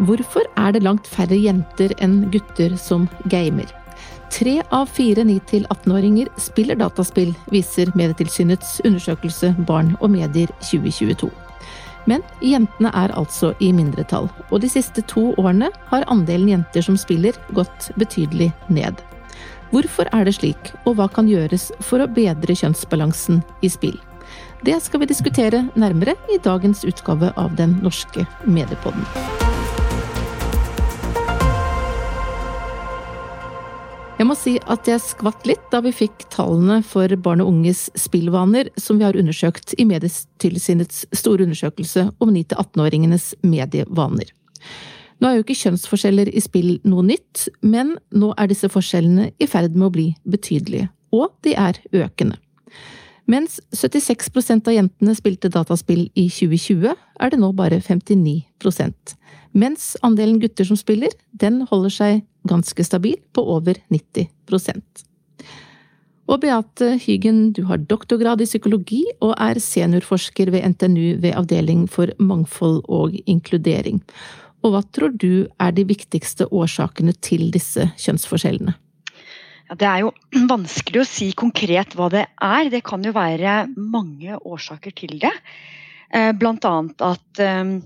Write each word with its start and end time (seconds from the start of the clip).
Hvorfor 0.00 0.46
er 0.56 0.72
det 0.72 0.80
langt 0.80 1.08
færre 1.08 1.36
jenter 1.36 1.92
enn 2.00 2.22
gutter 2.32 2.72
som 2.80 3.04
gamer? 3.28 3.68
Tre 4.32 4.60
av 4.72 4.88
fire 4.88 5.26
9-18-åringer 5.28 6.30
spiller 6.40 6.78
dataspill, 6.80 7.34
viser 7.52 7.90
Medietilsynets 7.98 8.78
undersøkelse 8.86 9.52
Barn 9.68 9.92
og 10.00 10.14
medier 10.14 10.48
2022. 10.62 11.28
Men 12.08 12.24
jentene 12.40 12.92
er 12.96 13.12
altså 13.12 13.52
i 13.60 13.74
mindretall, 13.76 14.30
og 14.48 14.62
de 14.62 14.70
siste 14.72 15.04
to 15.10 15.34
årene 15.34 15.68
har 15.90 16.08
andelen 16.08 16.48
jenter 16.54 16.86
som 16.86 16.96
spiller, 16.96 17.36
gått 17.52 17.90
betydelig 18.00 18.48
ned. 18.72 19.02
Hvorfor 19.70 20.08
er 20.16 20.24
det 20.24 20.38
slik, 20.38 20.72
og 20.86 20.96
hva 20.96 21.10
kan 21.12 21.28
gjøres 21.28 21.68
for 21.84 22.00
å 22.00 22.08
bedre 22.08 22.56
kjønnsbalansen 22.56 23.44
i 23.60 23.68
spill? 23.68 24.00
Det 24.64 24.80
skal 24.80 25.04
vi 25.04 25.12
diskutere 25.12 25.66
nærmere 25.74 26.16
i 26.32 26.40
dagens 26.40 26.86
utgave 26.88 27.34
av 27.36 27.52
Den 27.60 27.76
norske 27.84 28.24
mediepodden. 28.46 29.49
Jeg 34.20 34.28
må 34.28 34.34
si 34.36 34.58
at 34.68 34.84
jeg 34.84 35.00
skvatt 35.00 35.46
litt 35.48 35.62
da 35.72 35.78
vi 35.80 35.94
fikk 35.96 36.26
tallene 36.28 36.82
for 36.84 37.08
barn 37.24 37.40
og 37.40 37.54
unges 37.54 37.86
spillvaner 37.96 38.68
som 38.76 38.98
vi 39.00 39.06
har 39.06 39.16
undersøkt 39.16 39.72
i 39.80 39.86
Medietilsynets 39.88 41.06
store 41.16 41.46
undersøkelse 41.46 42.02
om 42.20 42.32
9-18-åringenes 42.34 43.30
medievaner. 43.40 44.28
Nå 45.24 45.30
er 45.30 45.38
jo 45.38 45.46
ikke 45.46 45.56
kjønnsforskjeller 45.62 46.28
i 46.36 46.42
spill 46.44 46.74
noe 46.84 47.06
nytt, 47.08 47.46
men 47.64 47.94
nå 48.12 48.34
er 48.36 48.52
disse 48.52 48.68
forskjellene 48.68 49.30
i 49.40 49.48
ferd 49.48 49.72
med 49.72 49.88
å 49.88 49.94
bli 49.94 50.06
betydelige, 50.28 50.90
og 51.16 51.32
de 51.40 51.56
er 51.56 51.80
økende. 52.04 52.36
Mens 53.24 53.56
76% 53.72 54.68
av 54.68 54.76
jentene 54.76 55.16
spilte 55.16 55.48
dataspill 55.48 56.10
i 56.12 56.26
2020, 56.28 56.92
er 56.92 57.32
det 57.32 57.40
nå 57.40 57.54
bare 57.56 57.80
59% 57.80 59.16
mens 59.52 59.96
andelen 60.06 60.38
gutter 60.40 60.66
som 60.66 60.78
spiller, 60.78 61.10
den 61.32 61.64
holder 61.70 61.94
seg 61.94 62.20
ganske 62.48 62.84
stabil 62.86 63.16
på 63.34 63.44
over 63.56 63.78
90% 63.92 65.04
Og 66.30 66.40
Beate 66.42 66.92
Hygen, 67.02 67.52
du 67.52 67.64
har 67.68 67.82
doktorgrad 67.90 68.40
i 68.40 68.48
psykologi 68.48 69.02
og 69.20 69.34
er 69.36 69.60
seniorforsker 69.60 70.52
ved 70.54 70.64
NTNU 70.74 71.20
ved 71.24 71.34
Avdeling 71.34 71.88
for 71.90 72.12
mangfold 72.18 72.84
og 72.88 73.16
inkludering. 73.26 73.98
Og 74.62 74.74
hva 74.74 74.84
tror 74.92 75.16
du 75.16 75.48
er 75.58 75.74
de 75.74 75.86
viktigste 75.88 76.46
årsakene 76.52 77.16
til 77.24 77.48
disse 77.54 77.88
kjønnsforskjellene? 77.98 78.76
Ja, 79.70 79.76
det 79.78 79.88
er 79.88 80.02
jo 80.04 80.12
vanskelig 80.54 81.02
å 81.02 81.08
si 81.08 81.30
konkret 81.38 81.96
hva 81.98 82.10
det 82.12 82.26
er. 82.36 82.70
Det 82.72 82.82
kan 82.86 83.04
jo 83.06 83.14
være 83.16 83.64
mange 83.76 84.38
årsaker 84.38 84.94
til 84.96 85.18
det. 85.22 85.32
Eh, 86.10 86.32
blant 86.36 86.66
annet 86.66 87.06
at 87.06 87.42
eh, 87.42 87.78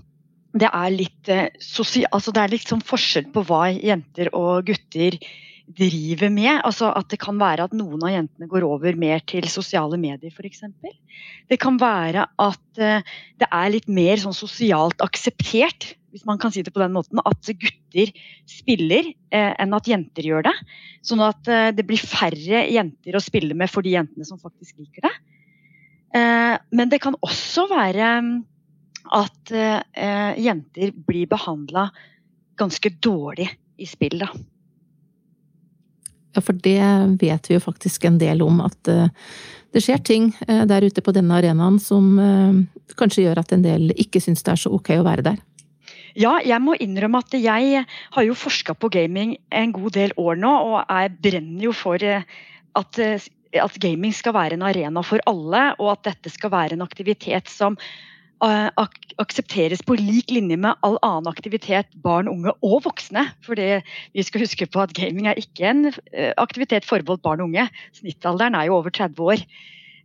det 0.55 0.69
er 0.71 0.93
litt, 0.93 1.33
sosial, 1.59 2.07
altså 2.15 2.31
det 2.31 2.45
er 2.45 2.63
sånn 2.63 2.83
forskjell 2.85 3.27
på 3.33 3.43
hva 3.49 3.67
jenter 3.73 4.29
og 4.35 4.69
gutter 4.69 5.17
driver 5.65 6.31
med. 6.33 6.61
Altså 6.65 6.91
at 6.93 7.09
det 7.11 7.19
kan 7.21 7.39
være 7.41 7.67
at 7.67 7.75
noen 7.77 8.03
av 8.05 8.13
jentene 8.13 8.49
går 8.49 8.65
over 8.67 8.97
mer 8.99 9.23
til 9.27 9.47
sosiale 9.51 9.97
medier 10.01 10.33
f.eks. 10.33 10.63
Det 11.49 11.59
kan 11.61 11.79
være 11.81 12.27
at 12.41 12.81
uh, 12.81 13.15
det 13.41 13.49
er 13.49 13.73
litt 13.73 13.89
mer 13.91 14.21
sånn 14.21 14.35
sosialt 14.37 15.01
akseptert, 15.05 15.93
hvis 16.15 16.25
man 16.27 16.39
kan 16.39 16.53
si 16.53 16.63
det 16.63 16.73
på 16.75 16.83
den 16.83 16.95
måten, 16.95 17.19
at 17.27 17.51
gutter 17.59 18.11
spiller 18.47 19.09
eh, 19.35 19.51
enn 19.59 19.75
at 19.75 19.89
jenter 19.89 20.23
gjør 20.23 20.45
det. 20.47 20.53
Sånn 21.03 21.19
at 21.19 21.49
eh, 21.51 21.73
det 21.75 21.83
blir 21.89 21.99
færre 21.99 22.61
jenter 22.71 23.17
å 23.17 23.23
spille 23.23 23.57
med 23.57 23.67
for 23.67 23.83
de 23.83 23.97
jentene 23.97 24.23
som 24.23 24.39
faktisk 24.39 24.77
liker 24.79 25.09
det. 25.09 25.15
men 26.15 26.87
det 26.87 27.01
kan 27.03 27.17
også 27.19 27.65
være 27.67 28.05
at 29.13 29.51
eh, 29.51 30.33
jenter 30.41 30.91
blir 31.07 31.27
behandla 31.29 31.89
ganske 32.57 32.89
dårlig 33.03 33.49
i 33.77 33.87
spill. 33.87 34.19
Da. 34.19 34.29
Ja, 36.35 36.41
for 36.43 36.53
det 36.53 36.81
vet 37.21 37.49
vi 37.49 37.55
jo 37.55 37.63
faktisk 37.63 38.07
en 38.07 38.19
del 38.19 38.43
om, 38.43 38.61
at 38.63 38.91
eh, 38.91 39.11
det 39.75 39.83
skjer 39.83 40.01
ting 40.03 40.29
eh, 40.47 40.63
der 40.67 40.87
ute 40.87 41.03
på 41.03 41.13
denne 41.15 41.35
arenaen 41.37 41.79
som 41.83 42.15
uh, 42.19 42.55
kanskje 42.99 43.25
gjør 43.25 43.43
at 43.43 43.51
en 43.55 43.65
del 43.65 43.91
ikke 43.99 44.21
syns 44.23 44.43
det 44.43 44.55
er 44.55 44.63
så 44.65 44.71
ok 44.75 44.93
å 44.99 45.05
være 45.07 45.25
der. 45.31 45.39
Ja, 46.15 46.37
jeg 46.39 46.63
må 46.63 46.77
innrømme 46.79 47.19
at 47.19 47.35
jeg 47.35 47.83
har 47.83 48.23
jo 48.23 48.35
forska 48.39 48.75
på 48.79 48.87
gaming 48.93 49.35
en 49.51 49.73
god 49.75 49.97
del 49.97 50.13
år 50.15 50.39
nå, 50.39 50.51
og 50.51 50.77
jeg 50.87 51.11
brenner 51.19 51.65
jo 51.67 51.73
for 51.75 51.99
at, 51.99 52.99
at 53.03 53.79
gaming 53.83 54.15
skal 54.15 54.35
være 54.37 54.55
en 54.55 54.63
arena 54.63 55.03
for 55.03 55.19
alle, 55.27 55.65
og 55.75 55.91
at 55.97 56.05
dette 56.07 56.31
skal 56.31 56.53
være 56.55 56.77
en 56.77 56.85
aktivitet 56.87 57.51
som 57.51 57.75
Eh, 57.75 58.14
ak 58.43 58.97
aksepteres 59.21 59.81
på 59.85 59.95
lik 59.95 60.31
linje 60.33 60.57
med 60.59 60.75
all 60.83 60.97
annen 61.05 61.29
aktivitet 61.31 61.87
barn, 62.03 62.27
unge 62.27 62.51
og 62.65 62.83
voksne. 62.83 63.29
Fordi 63.45 63.79
vi 64.13 64.25
skal 64.25 64.43
huske 64.43 64.67
på 64.67 64.81
at 64.83 64.93
gaming 64.97 65.29
er 65.31 65.39
ikke 65.39 65.69
en 65.69 65.85
eh, 66.11 66.33
aktivitet 66.37 66.87
forbeholdt 66.87 67.23
barn 67.23 67.43
og 67.43 67.49
unge. 67.49 67.69
Snittalderen 67.95 68.57
er 68.57 68.67
jo 68.67 68.79
over 68.79 68.91
30 68.91 69.23
år. 69.23 69.45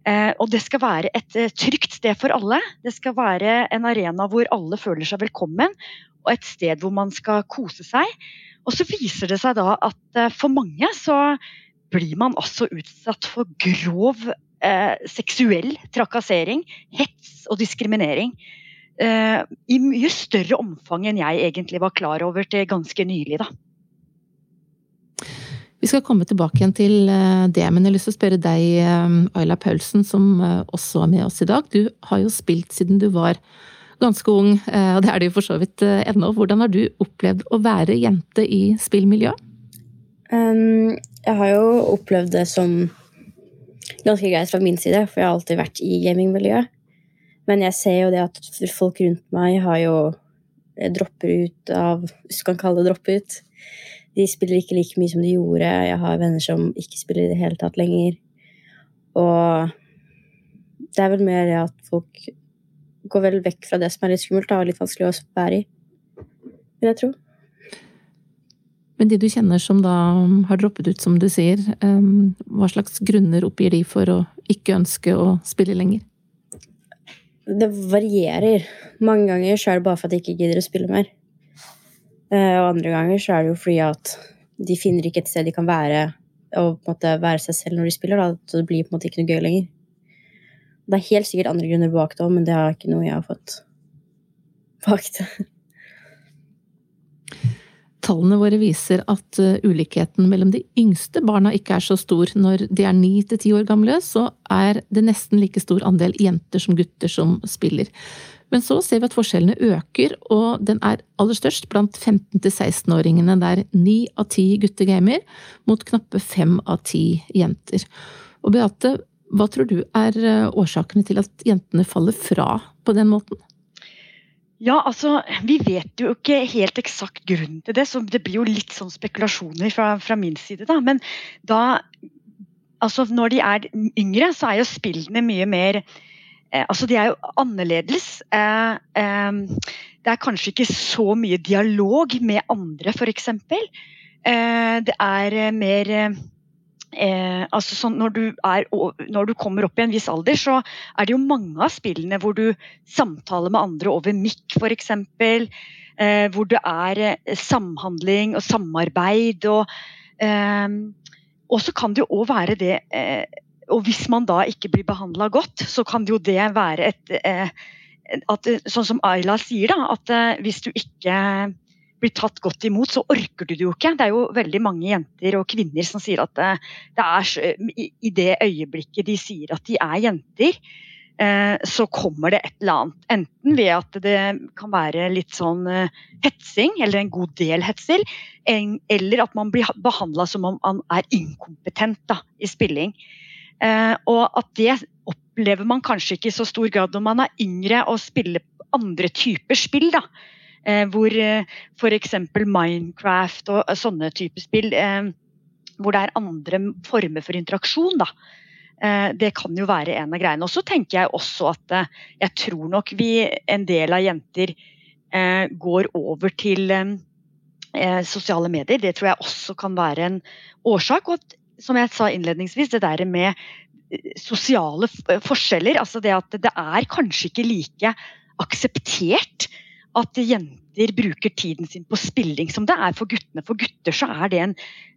Eh, 0.07 0.31
og 0.39 0.51
det 0.53 0.63
skal 0.63 0.83
være 0.83 1.11
et 1.17 1.41
trygt 1.59 1.99
sted 1.99 2.15
for 2.21 2.31
alle. 2.35 2.61
Det 2.87 2.95
skal 2.95 3.17
være 3.19 3.65
en 3.75 3.89
arena 3.91 4.29
hvor 4.31 4.47
alle 4.55 4.79
føler 4.79 5.09
seg 5.09 5.25
velkommen, 5.25 5.75
og 6.27 6.33
et 6.33 6.47
sted 6.47 6.81
hvor 6.81 6.95
man 6.95 7.11
skal 7.15 7.43
kose 7.51 7.87
seg. 7.87 8.07
Og 8.69 8.77
så 8.77 8.87
viser 8.87 9.33
det 9.33 9.41
seg 9.43 9.57
da 9.59 9.75
at 9.75 10.23
for 10.37 10.53
mange 10.53 10.87
så 10.95 11.35
blir 11.91 12.15
man 12.21 12.37
altså 12.39 12.69
utsatt 12.71 13.27
for 13.27 13.49
grov 13.59 14.29
eh, 14.65 14.95
seksuell 15.09 15.75
trakassering, 15.95 16.65
hets 16.95 17.47
og 17.51 17.61
diskriminering. 17.61 18.35
Eh, 19.01 19.41
I 19.45 19.81
mye 19.81 20.13
større 20.13 20.61
omfang 20.61 21.09
enn 21.09 21.21
jeg 21.21 21.43
egentlig 21.49 21.81
var 21.83 21.97
klar 21.97 22.25
over 22.27 22.45
til 22.45 22.69
ganske 22.69 23.07
nylig. 23.09 23.41
da. 23.41 23.49
Vi 25.81 25.89
skal 25.89 26.05
komme 26.05 26.27
tilbake 26.29 26.61
igjen 26.61 26.77
til 26.77 27.09
eh, 27.09 27.47
det, 27.49 27.65
men 27.73 27.81
jeg 27.81 27.89
har 27.89 27.97
lyst 27.97 28.09
til 28.11 28.15
å 28.15 28.19
spørre 28.19 28.41
deg, 28.45 28.65
eh, 28.85 29.15
Ayla 29.41 29.57
Paulsen, 29.57 30.05
som 30.05 30.35
eh, 30.45 30.61
også 30.77 31.07
er 31.07 31.13
med 31.15 31.25
oss 31.25 31.41
i 31.41 31.49
dag. 31.49 31.71
Du 31.73 31.89
har 32.11 32.21
jo 32.21 32.33
spilt 32.33 32.77
siden 32.77 33.01
du 33.01 33.09
var 33.15 33.41
ganske 34.01 34.33
ung, 34.33 34.55
og 34.65 35.03
det 35.05 35.11
er 35.13 35.21
du 35.21 35.27
for 35.29 35.45
så 35.45 35.59
vidt 35.61 35.83
ennå. 35.85 36.31
Hvordan 36.33 36.63
har 36.65 36.71
du 36.73 36.87
opplevd 37.05 37.43
å 37.53 37.59
være 37.61 37.99
jente 38.01 38.41
i 38.41 38.73
spillmiljøet? 38.81 39.43
Um, 40.33 40.97
jeg 41.27 41.37
har 41.37 41.51
jo 41.51 41.67
opplevd 41.99 42.33
det 42.33 42.47
som 42.49 42.71
ganske 44.05 44.31
greit 44.31 44.51
fra 44.51 44.61
min 44.63 44.79
side, 44.81 45.05
for 45.11 45.21
jeg 45.21 45.29
har 45.29 45.37
alltid 45.37 45.61
vært 45.61 45.83
i 45.85 46.01
gamingmiljøet. 46.05 46.71
Men 47.49 47.65
jeg 47.65 47.77
ser 47.77 47.99
jo 48.05 48.11
det 48.15 48.23
at 48.23 48.41
folk 48.71 49.01
rundt 49.03 49.25
meg 49.35 49.59
har 49.65 49.79
jo 49.83 49.95
eh, 50.79 50.91
dropper 50.95 51.47
ut 51.47 51.73
av 51.75 52.05
Hvis 52.05 52.43
du 52.43 52.45
kan 52.51 52.61
kalle 52.61 52.85
det 52.85 52.93
droppe 52.93 53.17
ut. 53.19 53.39
De 54.19 54.27
spiller 54.29 54.61
ikke 54.61 54.77
like 54.77 55.01
mye 55.01 55.13
som 55.13 55.23
de 55.25 55.35
gjorde. 55.35 55.67
Jeg 55.67 55.99
har 56.03 56.21
venner 56.21 56.45
som 56.45 56.69
ikke 56.79 57.01
spiller 57.01 57.27
i 57.27 57.33
det 57.33 57.41
hele 57.41 57.59
tatt 57.59 57.79
lenger. 57.81 58.19
Og 59.19 59.73
det 60.91 61.03
er 61.03 61.13
vel 61.15 61.25
mer 61.27 61.49
det 61.49 61.59
at 61.65 61.91
folk 61.91 62.29
går 63.11 63.25
vel 63.25 63.41
vekk 63.45 63.67
fra 63.67 63.79
det 63.81 63.91
som 63.95 64.07
er 64.07 64.15
litt 64.15 64.23
skummelt 64.23 64.53
og 64.55 64.67
litt 64.69 64.81
vanskelig 64.81 65.09
å 65.09 65.15
bære 65.39 65.63
i, 65.63 65.67
vil 66.81 66.91
jeg 66.91 66.99
tro. 67.01 67.11
Men 69.01 69.09
de 69.09 69.17
du 69.17 69.31
kjenner 69.33 69.57
som 69.63 69.79
da 69.81 69.95
har 70.51 70.61
droppet 70.61 70.91
ut, 70.91 71.01
som 71.01 71.15
du 71.17 71.25
sier, 71.33 71.57
hva 71.81 72.69
slags 72.69 73.01
grunner 73.01 73.47
oppgir 73.49 73.73
de 73.73 73.81
for 73.89 74.13
å 74.13 74.19
ikke 74.53 74.77
ønske 74.77 75.15
å 75.17 75.39
spille 75.49 75.73
lenger? 75.79 76.03
Det 77.49 77.71
varierer. 77.91 78.67
Mange 79.01 79.31
ganger 79.31 79.57
så 79.57 79.73
er 79.73 79.81
det 79.81 79.87
bare 79.87 79.97
for 79.97 80.11
at 80.11 80.13
de 80.13 80.21
ikke 80.21 80.37
gidder 80.37 80.61
å 80.61 80.65
spille 80.67 80.91
mer. 80.93 81.09
Eh, 82.31 82.57
og 82.61 82.69
andre 82.77 82.93
ganger 82.93 83.23
så 83.23 83.35
er 83.35 83.43
det 83.43 83.51
jo 83.55 83.59
fordi 83.59 83.79
at 83.83 84.13
de 84.61 84.77
finner 84.79 85.09
ikke 85.09 85.25
et 85.25 85.31
sted 85.31 85.49
de 85.49 85.55
kan 85.57 85.67
være 85.67 86.11
og 86.61 86.77
på 86.83 86.91
en 86.91 86.93
måte 86.93 87.15
være 87.23 87.43
seg 87.43 87.57
selv 87.57 87.79
når 87.79 87.89
de 87.89 87.95
spiller. 87.95 88.21
Da. 88.21 88.37
Så 88.47 88.61
det 88.61 88.69
blir 88.69 88.85
på 88.85 88.93
en 88.93 88.99
måte 88.99 89.09
ikke 89.11 89.23
noe 89.23 89.33
gøy 89.33 89.43
lenger. 89.47 89.71
Det 90.91 90.99
er 90.99 91.09
helt 91.09 91.31
sikkert 91.31 91.51
andre 91.53 91.71
grunner 91.71 91.93
bak 91.95 92.17
det 92.19 92.25
òg, 92.27 92.35
men 92.35 92.47
det 92.47 92.55
er 92.57 92.75
ikke 92.75 92.91
noe 92.91 93.07
jeg 93.07 93.17
har 93.17 93.27
fått 93.27 93.61
bak 94.87 95.11
det. 95.17 95.27
Tallene 98.11 98.41
våre 98.41 98.59
viser 98.59 99.05
at 99.11 99.39
eh, 99.39 99.61
ulikheten 99.63 100.27
mellom 100.27 100.51
de 100.51 100.65
yngste 100.81 101.23
barna 101.23 101.53
ikke 101.55 101.77
er 101.77 101.85
så 101.85 101.95
stor. 102.01 102.33
Når 102.35 102.67
de 102.67 102.87
er 102.89 102.97
ni 102.97 103.21
til 103.23 103.39
ti 103.39 103.53
år 103.55 103.69
gamle, 103.69 104.01
så 104.03 104.33
er 104.51 104.83
det 104.91 105.05
nesten 105.07 105.39
like 105.39 105.63
stor 105.63 105.85
andel 105.87 106.17
jenter 106.19 106.63
som 106.63 106.75
gutter 106.79 107.13
som 107.13 107.37
spiller. 107.47 107.91
Men 108.51 108.65
så 108.67 108.81
ser 108.83 108.99
vi 108.99 109.07
at 109.07 109.15
forskjellene 109.15 109.55
øker, 109.63 110.17
og 110.35 110.65
den 110.67 110.81
er 110.83 111.05
aller 111.23 111.39
størst 111.39 111.69
blant 111.71 111.95
15- 111.95 112.43
til 112.43 112.51
16-åringene, 112.51 113.39
der 113.39 113.63
ni 113.79 114.09
av 114.19 114.27
ti 114.35 114.49
gutter 114.59 114.89
gamer, 114.91 115.23
mot 115.71 115.85
knappe 115.87 116.19
fem 116.19 116.59
av 116.67 116.83
ti 116.91 117.21
jenter. 117.31 117.87
Og 118.43 118.57
Beate, 118.57 118.97
hva 119.31 119.47
tror 119.47 119.71
du 119.71 119.79
er 119.85 120.19
eh, 120.19 120.49
årsakene 120.51 121.07
til 121.07 121.23
at 121.23 121.47
jentene 121.47 121.87
faller 121.87 122.17
fra 122.17 122.57
på 122.83 122.97
den 122.97 123.13
måten? 123.13 123.39
Ja, 124.61 124.83
altså, 124.85 125.23
Vi 125.49 125.57
vet 125.65 126.01
jo 126.01 126.13
ikke 126.13 126.43
helt 126.45 126.79
eksakt 126.79 127.25
grunnen 127.29 127.63
til 127.65 127.77
det, 127.77 127.87
så 127.89 128.03
det 128.05 128.23
blir 128.27 128.43
jo 128.43 128.49
litt 128.49 128.75
sånn 128.77 128.93
spekulasjoner 128.93 129.73
fra, 129.73 129.95
fra 130.03 130.17
min 130.21 130.37
side. 130.37 130.69
da, 130.69 130.77
Men 130.85 131.01
da, 131.49 131.81
altså 132.85 133.07
når 133.09 133.33
de 133.33 133.41
er 133.41 133.69
yngre, 133.99 134.33
så 134.37 134.51
er 134.51 134.61
jo 134.61 134.69
spillene 134.69 135.25
mye 135.25 135.49
mer 135.49 135.81
eh, 135.81 136.65
altså 136.67 136.89
de 136.91 136.99
er 137.01 137.13
jo 137.13 137.33
annerledes. 137.41 138.21
Eh, 138.37 138.77
eh, 139.01 139.33
det 140.05 140.13
er 140.13 140.21
kanskje 140.21 140.53
ikke 140.53 140.69
så 140.69 141.15
mye 141.17 141.41
dialog 141.41 142.19
med 142.21 142.45
andre, 142.53 142.93
f.eks. 142.93 143.33
Eh, 143.33 144.77
det 144.85 144.97
er 145.01 145.41
eh, 145.47 145.55
mer 145.57 145.95
eh, 146.93 147.45
altså 147.51 147.77
sånn, 147.77 147.99
når, 148.01 148.15
du 148.17 148.23
er, 148.47 148.67
når, 149.09 149.31
du 149.31 149.35
kommer 149.39 149.67
opp 149.67 149.79
i 149.79 149.85
en 149.87 149.95
viss 149.95 150.09
alder, 150.11 150.39
så 150.39 150.61
er 150.61 151.07
det 151.07 151.15
jo 151.15 151.21
mange 151.23 151.61
av 151.63 151.73
spillene 151.75 152.21
hvor 152.23 152.37
du 152.37 152.51
samtaler 152.91 153.53
med 153.53 153.61
andre 153.61 153.93
over 153.93 154.17
mikk, 154.17 154.59
f.eks. 154.59 154.93
Eh, 156.01 156.27
hvor 156.33 156.49
det 156.49 156.63
er 156.65 157.03
eh, 157.05 157.37
samhandling 157.37 158.37
og 158.39 158.45
samarbeid. 158.47 159.47
Og, 159.51 159.75
eh, 160.23 161.61
så 161.61 161.77
kan 161.77 161.95
det 161.95 162.05
jo 162.05 162.11
òg 162.21 162.29
være 162.31 162.55
det 162.59 162.77
eh, 162.95 163.25
Og 163.71 163.83
hvis 163.87 164.05
man 164.11 164.27
da 164.27 164.41
ikke 164.49 164.71
blir 164.73 164.87
behandla 164.87 165.29
godt, 165.31 165.67
så 165.69 165.85
kan 165.87 166.07
det 166.07 166.15
jo 166.15 166.23
det 166.31 166.39
være 166.57 166.93
et 166.93 167.19
eh, 167.21 167.51
at, 168.31 168.49
Sånn 168.67 168.87
som 168.87 169.03
Ayla 169.07 169.37
sier, 169.39 169.71
da, 169.71 169.91
at 169.95 170.11
eh, 170.11 170.41
hvis 170.43 170.63
du 170.65 170.71
ikke 170.73 171.17
blir 172.01 172.13
tatt 172.17 172.41
godt 172.43 172.67
imot, 172.69 172.95
så 172.95 173.05
orker 173.13 173.47
du 173.49 173.55
det 173.55 173.65
jo 173.65 173.75
ikke. 173.75 173.95
Det 173.99 174.07
er 174.07 174.15
jo 174.15 174.29
veldig 174.37 174.61
mange 174.65 174.89
jenter 174.89 175.39
og 175.39 175.49
kvinner 175.51 175.87
som 175.87 176.03
sier 176.03 176.23
at 176.25 176.33
det, 176.39 176.53
det 176.99 177.07
er 177.07 177.75
i 177.79 178.15
det 178.17 178.31
øyeblikket 178.41 179.09
de 179.09 179.19
sier 179.21 179.53
at 179.55 179.65
de 179.69 179.77
er 179.81 179.97
jenter, 180.07 180.59
eh, 181.21 181.57
så 181.69 181.87
kommer 181.93 182.35
det 182.35 182.43
et 182.43 182.57
eller 182.63 182.87
annet. 182.87 182.99
Enten 183.17 183.59
ved 183.61 183.73
at 183.77 184.01
det 184.07 184.19
kan 184.59 184.73
være 184.73 185.11
litt 185.13 185.37
sånn 185.37 185.67
eh, 185.71 186.03
hetsing, 186.25 186.77
eller 186.81 187.03
en 187.03 187.13
god 187.13 187.37
del 187.41 187.65
hetsel, 187.67 188.05
eller 188.51 189.25
at 189.27 189.37
man 189.39 189.53
blir 189.53 189.69
behandla 189.85 190.27
som 190.27 190.49
om 190.49 190.61
man 190.65 190.83
er 190.93 191.07
inkompetent 191.15 192.01
da, 192.11 192.21
i 192.41 192.49
spilling. 192.51 192.97
Eh, 193.61 193.95
og 194.09 194.25
at 194.41 194.49
det 194.57 194.81
opplever 195.11 195.69
man 195.69 195.85
kanskje 195.85 196.17
ikke 196.17 196.33
i 196.33 196.39
så 196.41 196.49
stor 196.49 196.73
grad 196.73 196.97
når 196.97 197.05
man 197.05 197.27
er 197.27 197.35
yngre 197.45 197.85
og 197.93 198.01
spiller 198.01 198.45
andre 198.73 199.11
typer 199.13 199.59
spill. 199.59 199.91
da 199.93 200.01
Eh, 200.01 200.39
hvor 200.65 201.15
eh, 201.15 201.47
f.eks. 201.79 202.15
Minecraft 202.37 203.53
og 203.55 203.63
eh, 203.65 203.79
sånne 203.79 204.11
typer 204.13 204.45
spill, 204.45 204.75
hvor 205.81 205.97
det 205.97 206.03
er 206.05 206.19
andre 206.19 206.61
former 206.87 207.25
for 207.25 207.39
interaksjon, 207.39 208.01
da. 208.01 208.11
Det 208.81 209.29
kan 209.37 209.53
jo 209.57 209.67
være 209.69 209.93
en 210.01 210.15
av 210.17 210.21
greiene. 210.23 210.47
Og 210.47 210.49
så 210.49 210.63
tenker 210.65 211.03
jeg 211.03 211.11
også 211.13 211.51
at 211.51 211.73
jeg 212.23 212.33
tror 212.47 212.71
nok 212.73 212.95
vi, 212.97 213.27
en 213.45 213.67
del 213.69 213.93
av 213.93 214.01
jenter, 214.01 214.55
går 215.61 215.89
over 215.97 216.33
til 216.41 216.73
sosiale 218.09 218.49
medier. 218.49 218.81
Det 218.81 218.95
tror 218.97 219.11
jeg 219.11 219.21
også 219.21 219.57
kan 219.61 219.77
være 219.77 220.07
en 220.07 220.17
årsak. 220.65 221.13
Og 221.13 221.21
at, 221.21 221.37
som 221.61 221.77
jeg 221.77 221.93
sa 221.93 222.09
innledningsvis, 222.09 222.73
det 222.73 222.81
der 222.87 223.05
med 223.05 223.37
sosiale 224.17 224.89
forskjeller. 225.25 225.81
Altså 225.81 226.01
det 226.01 226.17
at 226.17 226.41
det 226.41 226.53
er 226.57 226.89
kanskje 226.89 227.29
ikke 227.29 227.49
like 227.49 227.93
akseptert 228.41 229.51
at 229.99 230.19
jenter 230.19 230.93
bruker 230.97 231.33
tiden 231.35 231.67
sin 231.69 231.85
på 231.89 231.99
spilling 231.99 232.51
som 232.53 232.67
det 232.69 232.77
er 232.79 232.95
for 232.97 233.11
guttene. 233.11 233.43
For 233.47 233.59
gutter 233.59 233.95
så 233.95 234.09
er 234.11 234.31
det 234.33 234.43
en, 234.45 234.55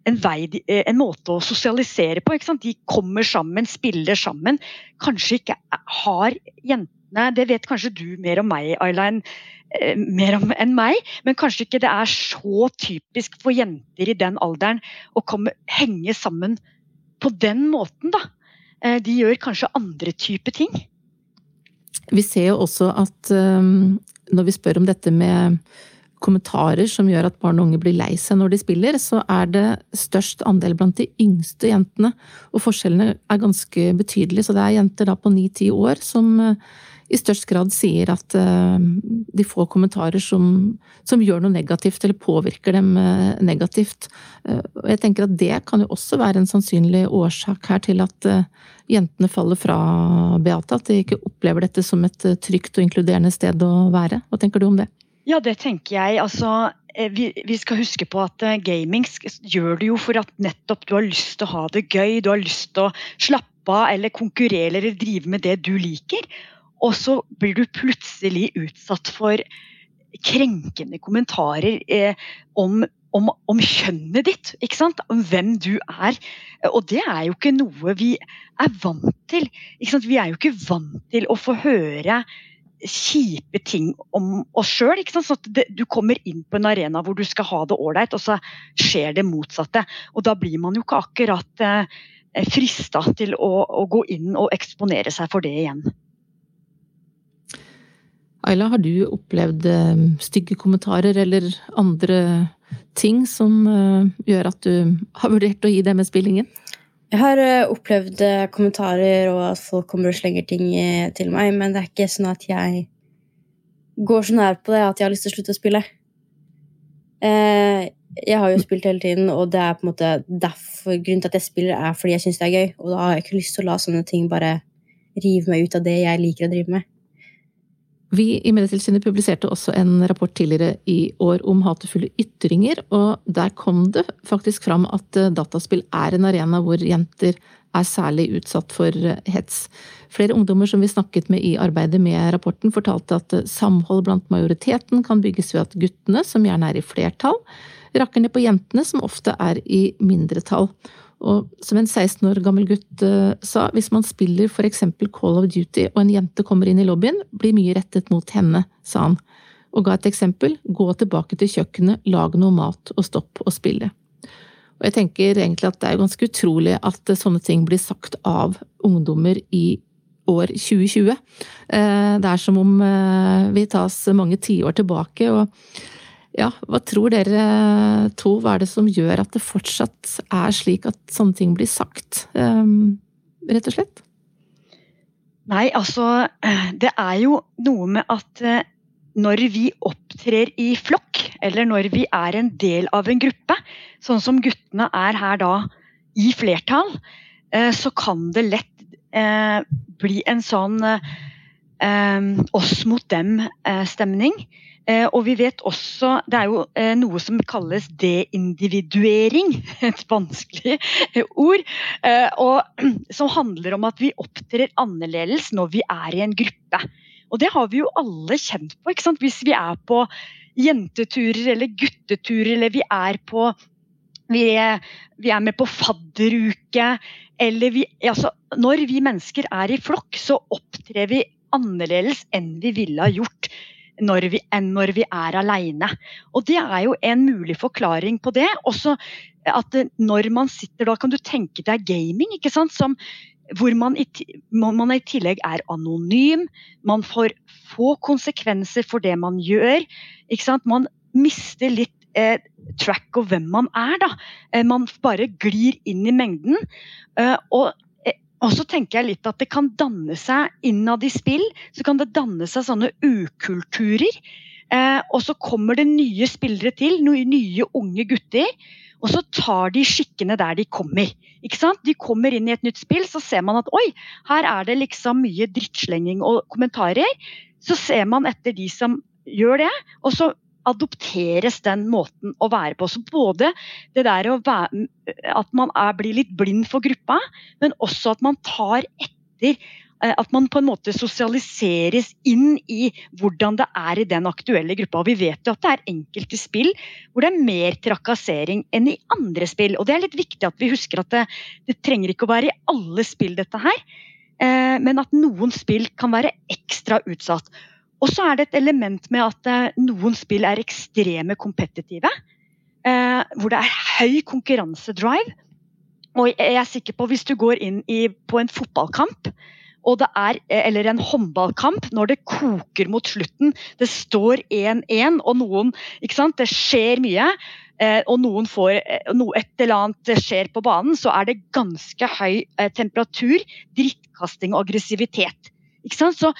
en, 0.10 0.20
vei, 0.22 0.46
eh, 0.68 0.84
en 0.90 1.00
måte 1.00 1.34
å 1.34 1.44
sosialisere 1.44 2.22
på. 2.22 2.38
De 2.62 2.76
kommer 2.90 3.26
sammen, 3.26 3.68
spiller 3.70 4.20
sammen. 4.20 4.62
Kanskje 5.04 5.42
ikke 5.42 5.58
har 6.04 6.38
jentene 6.64 7.30
Det 7.38 7.44
vet 7.46 7.68
kanskje 7.70 7.92
du 7.94 8.16
mer 8.18 8.40
om 8.42 8.48
meg, 8.50 8.72
Ayla, 8.82 9.12
eh, 9.78 9.98
mer 9.98 10.40
om, 10.40 10.54
enn 10.58 10.74
meg. 10.78 10.98
Men 11.26 11.38
kanskje 11.38 11.68
ikke 11.68 11.84
det 11.84 11.92
er 11.92 12.10
så 12.10 12.70
typisk 12.82 13.38
for 13.42 13.54
jenter 13.54 14.10
i 14.10 14.18
den 14.18 14.40
alderen 14.42 14.82
å 15.14 15.22
komme, 15.22 15.54
henge 15.70 16.16
sammen 16.18 16.58
på 17.22 17.30
den 17.38 17.68
måten, 17.70 18.14
da. 18.14 18.26
Eh, 18.84 18.98
de 19.04 19.14
gjør 19.22 19.38
kanskje 19.42 19.70
andre 19.78 20.12
typer 20.12 20.58
ting. 20.58 20.74
Vi 22.12 22.24
ser 22.26 22.50
jo 22.52 22.58
også 22.66 22.90
at 23.00 23.32
um, 23.32 24.02
når 24.34 24.48
vi 24.50 24.56
spør 24.56 24.82
om 24.82 24.88
dette 24.90 25.14
med 25.14 25.60
kommentarer 26.24 26.88
som 26.88 27.10
gjør 27.12 27.28
at 27.28 27.40
barn 27.44 27.60
og 27.60 27.68
unge 27.68 27.82
blir 27.84 27.96
lei 27.98 28.14
seg 28.20 28.40
når 28.40 28.54
de 28.54 28.62
spiller, 28.62 28.98
så 29.02 29.22
er 29.32 29.50
det 29.52 29.66
størst 29.98 30.46
andel 30.48 30.76
blant 30.80 30.96
de 31.02 31.10
yngste 31.22 31.72
jentene. 31.74 32.14
Og 32.56 32.64
forskjellene 32.64 33.18
er 33.18 33.42
ganske 33.42 33.90
betydelige, 34.00 34.48
så 34.48 34.56
det 34.56 34.64
er 34.64 34.78
jenter 34.78 35.12
da 35.12 35.18
på 35.20 35.34
ni-ti 35.34 35.68
år 35.74 36.00
som 36.04 36.32
uh, 36.40 36.56
i 37.14 37.20
størst 37.20 37.46
grad 37.50 37.74
sier 37.76 38.10
at 38.14 38.36
uh, 38.36 38.76
de 38.82 39.46
får 39.46 39.70
kommentarer 39.74 40.22
som, 40.24 40.74
som, 41.06 41.22
gjør 41.22 41.44
noe 41.44 41.54
negativt, 41.54 42.02
eller 42.04 42.18
påvirker 42.18 42.76
dem 42.76 42.96
uh, 42.98 43.34
negativt. 43.42 44.10
Og 44.50 44.88
jeg 44.90 45.00
tenker 45.00 45.28
at 45.28 45.38
det 45.40 45.62
kan 45.70 45.86
jo 45.86 45.92
også 45.94 46.18
være 46.20 46.42
en 46.42 46.50
sannsynlig 46.50 47.06
årsak 47.08 47.70
her 47.72 47.84
til 47.86 48.04
at 48.04 48.28
jentene 48.92 49.30
faller 49.32 49.60
fra, 49.60 49.78
Beate? 50.44 50.78
At 50.78 50.90
de 50.90 51.02
ikke 51.04 51.20
opplever 51.24 51.66
dette 51.66 51.84
som 51.86 52.04
et 52.08 52.28
eh, 52.28 52.38
trygt 52.40 52.78
og 52.78 52.86
inkluderende 52.86 53.32
sted 53.34 53.62
å 53.64 53.90
være? 53.94 54.24
Hva 54.30 54.40
tenker 54.42 54.64
du 54.64 54.70
om 54.70 54.80
det? 54.80 54.90
Ja, 55.30 55.40
det 55.44 55.58
tenker 55.64 55.96
jeg. 55.96 56.20
Altså, 56.24 56.74
eh, 56.96 57.12
vi, 57.14 57.58
skal 57.60 57.80
huske 57.80 58.08
på 58.10 58.24
at 58.26 58.44
eh, 58.44 58.60
gaming 58.64 59.08
gjør 59.42 59.80
det 59.80 59.92
jo 59.92 60.00
for 60.02 60.20
at 60.20 60.32
nettopp 60.42 60.88
du 60.88 60.98
har 60.98 61.08
lyst 61.08 61.40
til 61.40 61.50
å 61.50 61.54
ha 61.54 61.68
det 61.76 61.88
gøy. 61.88 62.20
Du 62.24 62.34
har 62.34 62.42
lyst 62.42 62.74
til 62.76 62.90
å 62.90 62.96
slappe 63.18 63.50
av 63.72 63.94
eller 63.94 64.12
konkurrere 64.12 64.82
eller 64.82 64.98
drive 65.00 65.30
med 65.32 65.46
det 65.46 65.62
du 65.64 65.76
liker. 65.80 66.28
Og 66.84 66.96
så 66.98 67.20
blir 67.40 67.56
du 67.58 67.64
plutselig 67.80 68.50
utsatt 68.60 69.12
for 69.14 69.42
krenkende 70.24 71.00
kommentarer 71.02 71.80
eh, 71.88 72.20
om 72.60 72.84
om, 73.14 73.30
om, 73.46 73.60
kjønnet 73.62 74.26
ditt, 74.26 74.54
ikke 74.64 74.80
sant? 74.80 75.02
om 75.14 75.22
hvem 75.30 75.52
du 75.62 75.76
er. 75.78 76.18
Og 76.72 76.82
det 76.90 77.04
er 77.04 77.28
jo 77.28 77.36
ikke 77.36 77.54
noe 77.56 77.94
vi 78.00 78.16
er 78.18 78.72
vant 78.82 79.14
til. 79.30 79.46
Vi 79.80 80.18
er 80.18 80.32
jo 80.32 80.40
ikke 80.40 80.56
vant 80.66 80.98
til 81.14 81.28
å 81.30 81.38
få 81.38 81.56
høre 81.62 82.24
kjipe 82.84 83.62
ting 83.64 83.94
om 84.18 84.42
oss 84.60 84.72
sjøl. 84.74 85.04
Du 85.70 85.86
kommer 85.86 86.20
inn 86.28 86.44
på 86.44 86.60
en 86.60 86.68
arena 86.68 87.04
hvor 87.06 87.16
du 87.18 87.24
skal 87.28 87.48
ha 87.52 87.62
det 87.70 87.78
ålreit, 87.80 88.16
og 88.16 88.24
så 88.24 88.40
skjer 88.80 89.16
det 89.16 89.28
motsatte. 89.28 89.86
Og 90.18 90.26
da 90.28 90.36
blir 90.40 90.60
man 90.62 90.76
jo 90.76 90.84
ikke 90.84 91.04
akkurat 91.06 91.64
eh, 91.64 92.02
frista 92.52 93.06
til 93.16 93.38
å, 93.38 93.52
å 93.64 93.86
gå 93.92 94.04
inn 94.18 94.34
og 94.34 94.52
eksponere 94.56 95.14
seg 95.14 95.32
for 95.32 95.46
det 95.46 95.54
igjen. 95.64 95.86
Ayla, 98.44 98.68
har 98.74 98.82
du 98.84 99.06
opplevd 99.08 99.66
eh, 99.72 100.02
stygge 100.20 100.58
kommentarer 100.60 101.16
eller 101.22 101.46
andre 101.80 102.18
ting 102.98 103.24
som 103.30 103.64
uh, 103.70 104.10
gjør 104.28 104.50
at 104.50 104.66
du 104.66 104.98
har 105.22 105.32
vurdert 105.32 105.66
å 105.66 105.72
gi 105.72 105.80
det 105.86 105.94
med 105.96 106.08
spillingen? 106.08 106.50
Jeg 107.14 107.22
har 107.22 107.40
uh, 107.40 107.72
opplevd 107.72 108.22
kommentarer 108.54 109.30
og 109.32 109.40
at 109.52 109.62
folk 109.62 109.88
kommer 109.94 110.12
og 110.12 110.18
slenger 110.18 110.46
ting 110.50 110.66
til 111.16 111.32
meg, 111.34 111.54
men 111.56 111.74
det 111.74 111.84
er 111.84 111.90
ikke 111.90 112.10
sånn 112.12 112.32
at 112.34 112.44
jeg 112.50 112.88
går 113.96 114.28
så 114.28 114.38
nær 114.38 114.60
på 114.60 114.74
det 114.74 114.82
at 114.84 115.00
jeg 115.00 115.08
har 115.08 115.14
lyst 115.14 115.28
til 115.28 115.34
å 115.34 115.38
slutte 115.38 115.54
å 115.54 115.60
spille. 115.60 115.84
jeg 117.24 118.40
har 118.42 118.50
jo 118.52 118.62
spilt 118.62 118.86
hele 118.90 119.00
tiden, 119.00 119.30
og 119.30 119.52
det 119.54 119.62
er 119.62 119.78
på 119.78 119.86
en 119.86 119.92
måte 119.92 120.10
derfor 120.28 120.98
grunnen 120.98 121.22
til 121.22 121.30
at 121.30 121.38
jeg 121.38 121.48
spiller, 121.48 121.78
er 121.78 121.94
fordi 121.94 122.18
jeg 122.18 122.26
syns 122.26 122.42
det 122.42 122.48
er 122.50 122.58
gøy, 122.58 122.74
og 122.80 122.90
da 122.90 122.98
har 123.04 123.14
jeg 123.14 123.24
ikke 123.24 123.38
lyst 123.38 123.56
til 123.56 123.64
å 123.64 123.70
la 123.70 123.78
sånne 123.80 124.04
ting 124.10 124.26
bare 124.32 124.58
rive 125.24 125.54
meg 125.54 125.70
ut 125.70 125.78
av 125.78 125.86
det 125.86 126.00
jeg 126.02 126.22
liker 126.26 126.50
å 126.50 126.52
drive 126.52 126.76
med. 126.76 126.90
Vi 128.14 128.38
i 128.46 128.52
Medietilsynet 128.54 129.02
publiserte 129.02 129.50
også 129.50 129.74
en 129.74 130.04
rapport 130.06 130.34
tidligere 130.38 130.76
i 130.86 131.14
år 131.24 131.42
om 131.50 131.64
hatefulle 131.66 132.12
ytringer, 132.22 132.84
og 132.94 133.24
der 133.26 133.50
kom 133.58 133.88
det 133.96 134.06
faktisk 134.28 134.68
fram 134.68 134.86
at 134.94 135.18
eh, 135.18 135.32
dataspill 135.34 135.82
er 135.90 136.14
en 136.14 136.28
arena 136.30 136.60
hvor 136.62 136.78
jenter 136.78 137.40
er 137.74 137.88
særlig 137.90 138.28
utsatt 138.38 138.76
for 138.76 138.94
eh, 138.94 139.18
hets. 139.34 139.66
Flere 140.14 140.38
ungdommer 140.38 140.70
som 140.70 140.84
vi 140.86 140.92
snakket 140.92 141.32
med 141.34 141.42
i 141.42 141.56
arbeidet 141.58 142.02
med 142.02 142.36
rapporten, 142.36 142.74
fortalte 142.76 143.18
at 143.18 143.34
eh, 143.34 143.48
samhold 143.50 144.06
blant 144.06 144.30
majoriteten 144.34 145.02
kan 145.08 145.24
bygges 145.26 145.50
ved 145.56 145.64
at 145.64 145.74
guttene, 145.74 146.22
som 146.28 146.46
gjerne 146.46 146.70
er 146.70 146.78
i 146.78 146.86
flertall, 146.86 147.42
rakker 147.98 148.22
ned 148.22 148.34
på 148.34 148.46
jentene, 148.46 148.86
som 148.86 149.02
ofte 149.06 149.34
er 149.42 149.58
i 149.66 149.88
mindretall. 149.98 150.70
Og 151.24 151.64
som 151.64 151.80
en 151.80 151.88
16 151.88 152.26
år 152.28 152.42
gammel 152.44 152.68
gutt 152.68 153.04
uh, 153.06 153.32
sa, 153.46 153.70
hvis 153.76 153.92
man 153.96 154.04
spiller 154.04 154.52
eksempel 154.68 155.12
Call 155.14 155.40
of 155.40 155.48
Duty 155.54 155.88
og 155.94 156.02
en 156.02 156.12
jente 156.12 156.44
kommer 156.44 156.68
inn 156.68 156.82
i 156.84 156.88
lobbyen, 156.88 157.22
blir 157.32 157.56
mye 157.56 157.76
rettet 157.78 158.12
mot 158.12 158.28
henne, 158.36 158.66
sa 158.84 159.08
han, 159.08 159.18
og 159.74 159.88
ga 159.88 159.96
et 159.96 160.10
eksempel, 160.10 160.58
gå 160.64 160.90
tilbake 161.00 161.40
til 161.40 161.50
kjøkkenet, 161.50 162.04
lag 162.12 162.36
noe 162.38 162.54
mat 162.54 162.94
og 162.96 163.08
stopp 163.08 163.42
å 163.46 163.54
spille. 163.54 163.90
Og 164.80 164.90
jeg 164.90 164.96
tenker 164.98 165.40
egentlig 165.40 165.70
at 165.70 165.80
det 165.80 165.94
er 165.94 166.02
ganske 166.02 166.28
utrolig 166.28 166.76
at 166.76 167.16
sånne 167.18 167.40
ting 167.42 167.64
blir 167.66 167.80
sagt 167.82 168.18
av 168.28 168.60
ungdommer 168.84 169.40
i 169.56 169.80
år 170.30 170.52
2020. 170.52 171.16
Uh, 171.72 172.20
det 172.20 172.30
er 172.30 172.40
som 172.42 172.60
om 172.60 172.78
vi 173.56 173.66
tas 173.72 173.96
mange 174.16 174.38
tiår 174.44 174.76
tilbake. 174.82 175.32
og 175.32 175.48
ja, 176.34 176.50
hva 176.66 176.80
tror 176.82 177.14
dere 177.14 177.44
to, 178.18 178.38
hva 178.42 178.56
er 178.56 178.64
det 178.64 178.70
som 178.72 178.88
gjør 178.90 179.22
at 179.22 179.36
det 179.36 179.44
fortsatt 179.44 180.18
er 180.34 180.56
slik 180.56 180.88
at 180.90 180.98
sånne 181.14 181.38
ting 181.38 181.54
blir 181.58 181.70
sagt, 181.70 182.26
um, 182.34 182.98
rett 183.50 183.70
og 183.70 183.76
slett? 183.78 184.04
Nei, 185.52 185.68
altså 185.76 186.30
Det 186.80 186.94
er 186.96 187.18
jo 187.20 187.42
noe 187.66 187.88
med 187.98 188.08
at 188.12 188.44
eh, 188.44 188.64
når 189.20 189.44
vi 189.54 189.68
opptrer 189.86 190.50
i 190.58 190.72
flokk, 190.80 191.20
eller 191.44 191.68
når 191.70 191.92
vi 191.94 192.06
er 192.08 192.38
en 192.40 192.50
del 192.58 192.88
av 192.96 193.12
en 193.12 193.20
gruppe, 193.22 193.58
sånn 194.02 194.24
som 194.24 194.40
guttene 194.42 194.88
er 194.90 195.20
her 195.20 195.38
da 195.44 195.52
i 196.18 196.32
flertall, 196.34 196.90
eh, 197.54 197.70
så 197.76 197.92
kan 197.94 198.32
det 198.34 198.48
lett 198.48 198.88
eh, 199.14 199.62
bli 200.02 200.24
en 200.26 200.42
sånn 200.42 200.80
oss 202.56 202.86
mot 202.88 203.04
dem-stemning. 203.12 204.38
Eh, 204.84 205.06
og 205.16 205.22
vi 205.24 205.38
vet 205.40 205.62
også 205.64 206.18
Det 206.28 206.36
er 206.36 206.50
jo 206.52 206.64
eh, 206.76 206.92
noe 207.00 207.20
som 207.24 207.40
kalles 207.48 207.88
deindividuering. 208.02 209.56
Et 209.90 210.04
vanskelig 210.12 210.78
eh, 211.14 211.24
ord. 211.40 211.64
Og 212.44 212.84
som 213.18 213.32
handler 213.32 213.78
om 213.78 213.88
at 213.88 214.04
vi 214.04 214.14
opptrer 214.20 214.74
annerledes 214.82 215.54
når 215.56 215.74
vi 215.78 215.84
er 215.88 216.18
i 216.18 216.24
en 216.28 216.36
gruppe. 216.36 216.84
Og 217.34 217.42
det 217.42 217.50
har 217.54 217.70
vi 217.72 217.82
jo 217.82 217.92
alle 217.98 218.38
kjent 218.38 218.76
på. 218.78 218.94
ikke 218.94 219.08
sant? 219.08 219.24
Hvis 219.24 219.42
vi 219.48 219.56
er 219.58 219.80
på 219.88 220.04
jenteturer 220.60 221.56
eller 221.56 221.72
gutteturer, 221.80 222.56
eller 222.58 222.74
vi 222.74 222.84
er 222.86 223.18
på 223.26 223.52
vi 224.32 224.44
er, 224.58 224.80
vi 225.22 225.30
er 225.34 225.42
med 225.44 225.56
på 225.60 225.66
fadderuke, 225.68 226.86
eller 227.42 227.74
vi 227.76 227.84
altså, 228.08 228.32
Når 228.58 228.86
vi 228.88 229.02
mennesker 229.04 229.50
er 229.52 229.74
i 229.74 229.82
flokk, 229.82 230.16
så 230.18 230.38
opptrer 230.54 231.10
vi 231.10 231.24
annerledes 231.54 232.24
enn 232.34 232.56
vi 232.62 232.72
ville 232.74 233.02
ha 233.04 233.12
gjort 233.14 233.50
når 234.02 234.30
vi, 234.34 234.42
enn 234.56 234.72
når 234.76 234.94
vi 234.98 235.06
er 235.06 235.38
alene. 235.38 235.90
Og 236.34 236.46
det 236.50 236.58
er 236.62 236.80
jo 236.88 236.96
en 237.06 237.26
mulig 237.28 237.58
forklaring 237.62 238.20
på 238.24 238.34
det. 238.36 238.48
Også 238.70 238.96
at 239.50 239.78
når 240.00 240.30
man 240.34 240.50
sitter 240.52 240.90
da, 240.90 240.96
kan 240.98 241.14
du 241.14 241.20
tenke 241.20 241.66
deg 241.66 241.86
gaming, 241.88 242.32
ikke 242.38 242.52
sant. 242.54 242.74
Som, 242.74 242.96
hvor 243.60 243.76
man 243.78 243.98
i, 244.00 244.08
man 244.56 244.94
i 244.94 245.02
tillegg 245.04 245.42
er 245.46 245.64
anonym. 245.74 246.48
Man 246.88 247.06
får 247.06 247.36
få 247.74 247.96
konsekvenser 248.06 248.88
for 248.88 249.04
det 249.04 249.16
man 249.20 249.42
gjør. 249.44 249.86
ikke 250.30 250.48
sant? 250.48 250.66
Man 250.70 250.88
mister 251.14 251.70
litt 251.74 251.94
eh, 252.18 252.40
track 252.82 253.20
of 253.20 253.30
hvem 253.32 253.46
man 253.54 253.70
er. 253.78 253.98
da. 254.02 254.14
Eh, 254.54 254.66
man 254.66 254.88
bare 255.06 255.30
glir 255.44 255.78
inn 255.90 256.06
i 256.08 256.16
mengden. 256.16 256.58
Eh, 257.20 257.38
og 257.54 257.74
og 258.44 258.52
så 258.52 258.66
tenker 258.68 259.00
jeg 259.00 259.14
litt 259.14 259.30
at 259.30 259.40
det 259.40 259.48
kan 259.52 259.70
danne 259.80 260.18
seg 260.20 260.52
innad 260.68 261.04
i 261.08 261.12
spill 261.12 261.44
så 261.72 261.86
kan 261.88 262.00
det 262.02 262.12
danne 262.16 262.48
seg 262.50 262.66
sånne 262.68 262.92
ukulturer. 263.00 264.20
Eh, 264.74 265.00
og 265.14 265.22
så 265.24 265.36
kommer 265.40 265.78
det 265.80 265.86
nye 265.88 266.28
spillere 266.28 266.74
til, 266.76 267.00
nye 267.06 267.68
unge 267.72 268.06
gutter. 268.10 268.50
Og 269.04 269.12
så 269.12 269.24
tar 269.36 269.74
de 269.76 269.84
skikkene 269.88 270.38
der 270.40 270.58
de 270.60 270.66
kommer. 270.66 271.12
Ikke 271.44 271.60
sant? 271.60 271.82
De 271.88 271.96
kommer 271.96 272.36
inn 272.36 272.48
i 272.48 272.56
et 272.56 272.64
nytt 272.64 272.80
spill, 272.80 273.04
så 273.08 273.20
ser 273.24 273.44
man 273.44 273.60
at 273.60 273.72
oi, 273.76 273.90
her 274.30 274.48
er 274.48 274.68
det 274.68 274.78
liksom 274.80 275.24
mye 275.26 275.48
drittslenging 275.52 276.24
og 276.24 276.46
kommentarer. 276.52 277.10
Så 277.64 277.76
ser 277.80 278.08
man 278.12 278.28
etter 278.28 278.56
de 278.56 278.70
som 278.72 279.02
gjør 279.28 279.64
det, 279.64 279.74
og 280.04 280.16
så 280.16 280.32
adopteres 280.70 281.60
den 281.66 281.88
måten 281.92 282.34
å 282.42 282.50
være 282.52 282.78
på. 282.80 282.90
Så 282.90 283.04
både 283.10 283.52
det 283.96 284.06
der 284.08 284.32
være, 284.34 284.88
at 285.36 285.56
man 285.56 285.72
er, 285.80 285.96
blir 285.98 286.20
litt 286.22 286.34
blind 286.40 286.68
for 286.70 286.84
gruppa, 286.84 287.20
men 287.64 287.76
også 287.84 288.16
at 288.16 288.24
man 288.26 288.40
tar 288.46 288.88
etter 289.02 289.56
eh, 289.56 290.14
at 290.14 290.32
man 290.36 290.48
på 290.52 290.62
en 290.62 290.70
måte 290.70 290.94
sosialiseres 290.96 292.14
inn 292.28 292.58
i 292.72 292.92
hvordan 293.20 293.60
det 293.60 293.68
er 293.80 294.04
i 294.04 294.08
den 294.10 294.30
aktuelle 294.30 294.78
gruppa. 294.80 295.02
Og 295.02 295.12
vi 295.12 295.18
vet 295.26 295.44
jo 295.44 295.56
at 295.56 295.64
det 295.66 295.74
er 295.74 295.86
enkelte 295.96 296.40
spill 296.40 296.72
hvor 297.12 297.26
det 297.26 297.34
er 297.34 297.44
mer 297.52 297.78
trakassering 297.84 298.66
enn 298.76 298.94
i 298.94 298.98
andre 299.16 299.50
spill. 299.50 299.78
Og 299.80 299.88
det 299.90 299.98
er 299.98 300.08
litt 300.08 300.18
viktig 300.20 300.48
at 300.48 300.58
vi 300.62 300.72
husker 300.74 301.04
at 301.04 301.12
det, 301.14 301.28
det 301.70 301.80
trenger 301.86 302.14
ikke 302.14 302.28
å 302.30 302.34
være 302.36 302.52
i 302.52 302.58
alle 302.72 303.08
spill 303.08 303.38
dette 303.40 303.62
her, 303.68 303.86
eh, 304.40 304.80
men 304.84 305.04
at 305.04 305.14
noen 305.16 305.54
spill 305.56 305.92
kan 306.00 306.16
være 306.16 306.36
ekstra 306.52 307.04
utsatt. 307.08 307.52
Og 308.04 308.12
så 308.12 308.28
er 308.28 308.40
det 308.40 308.50
et 308.50 308.60
element 308.60 309.08
med 309.14 309.24
at 309.24 309.50
eh, 309.50 309.80
noen 309.80 310.16
spill 310.18 310.44
er 310.48 310.60
ekstreme 310.60 311.38
kompetitive. 311.40 312.12
Eh, 312.84 313.22
hvor 313.40 313.54
det 313.54 313.62
er 313.62 313.76
høy 313.96 314.20
konkurransedrive. 314.28 315.38
Og 316.20 316.30
jeg 316.30 316.58
er 316.60 316.68
sikker 316.70 316.94
på 317.00 317.08
hvis 317.10 317.24
du 317.26 317.34
går 317.40 317.62
inn 317.64 317.80
i, 317.90 318.06
på 318.12 318.42
en 318.42 318.52
fotballkamp 318.52 319.32
er, 319.84 320.38
eh, 320.50 320.68
eller 320.68 320.88
en 320.88 321.00
håndballkamp, 321.00 321.90
når 321.96 322.12
det 322.12 322.26
koker 322.28 322.92
mot 322.92 323.08
slutten, 323.08 323.56
det 323.80 323.90
står 323.90 324.44
1-1, 324.52 325.22
og 325.24 325.40
noen 325.40 325.74
ikke 326.02 326.20
sant, 326.20 326.38
Det 326.38 326.48
skjer 326.48 327.00
mye, 327.04 327.32
og 328.08 328.20
noen 328.22 328.46
får 328.48 328.78
noe, 329.18 329.34
et 329.36 329.50
eller 329.60 329.76
annet 329.76 330.22
skjer 330.22 330.48
på 330.54 330.62
banen, 330.64 330.96
så 330.96 331.10
er 331.12 331.26
det 331.26 331.42
ganske 331.52 332.08
høy 332.08 332.46
temperatur, 332.78 333.44
drittkasting 333.76 334.54
og 334.54 334.70
aggressivitet. 334.70 335.52
Ikke 335.84 335.98
sant? 335.98 336.16
Så 336.16 336.32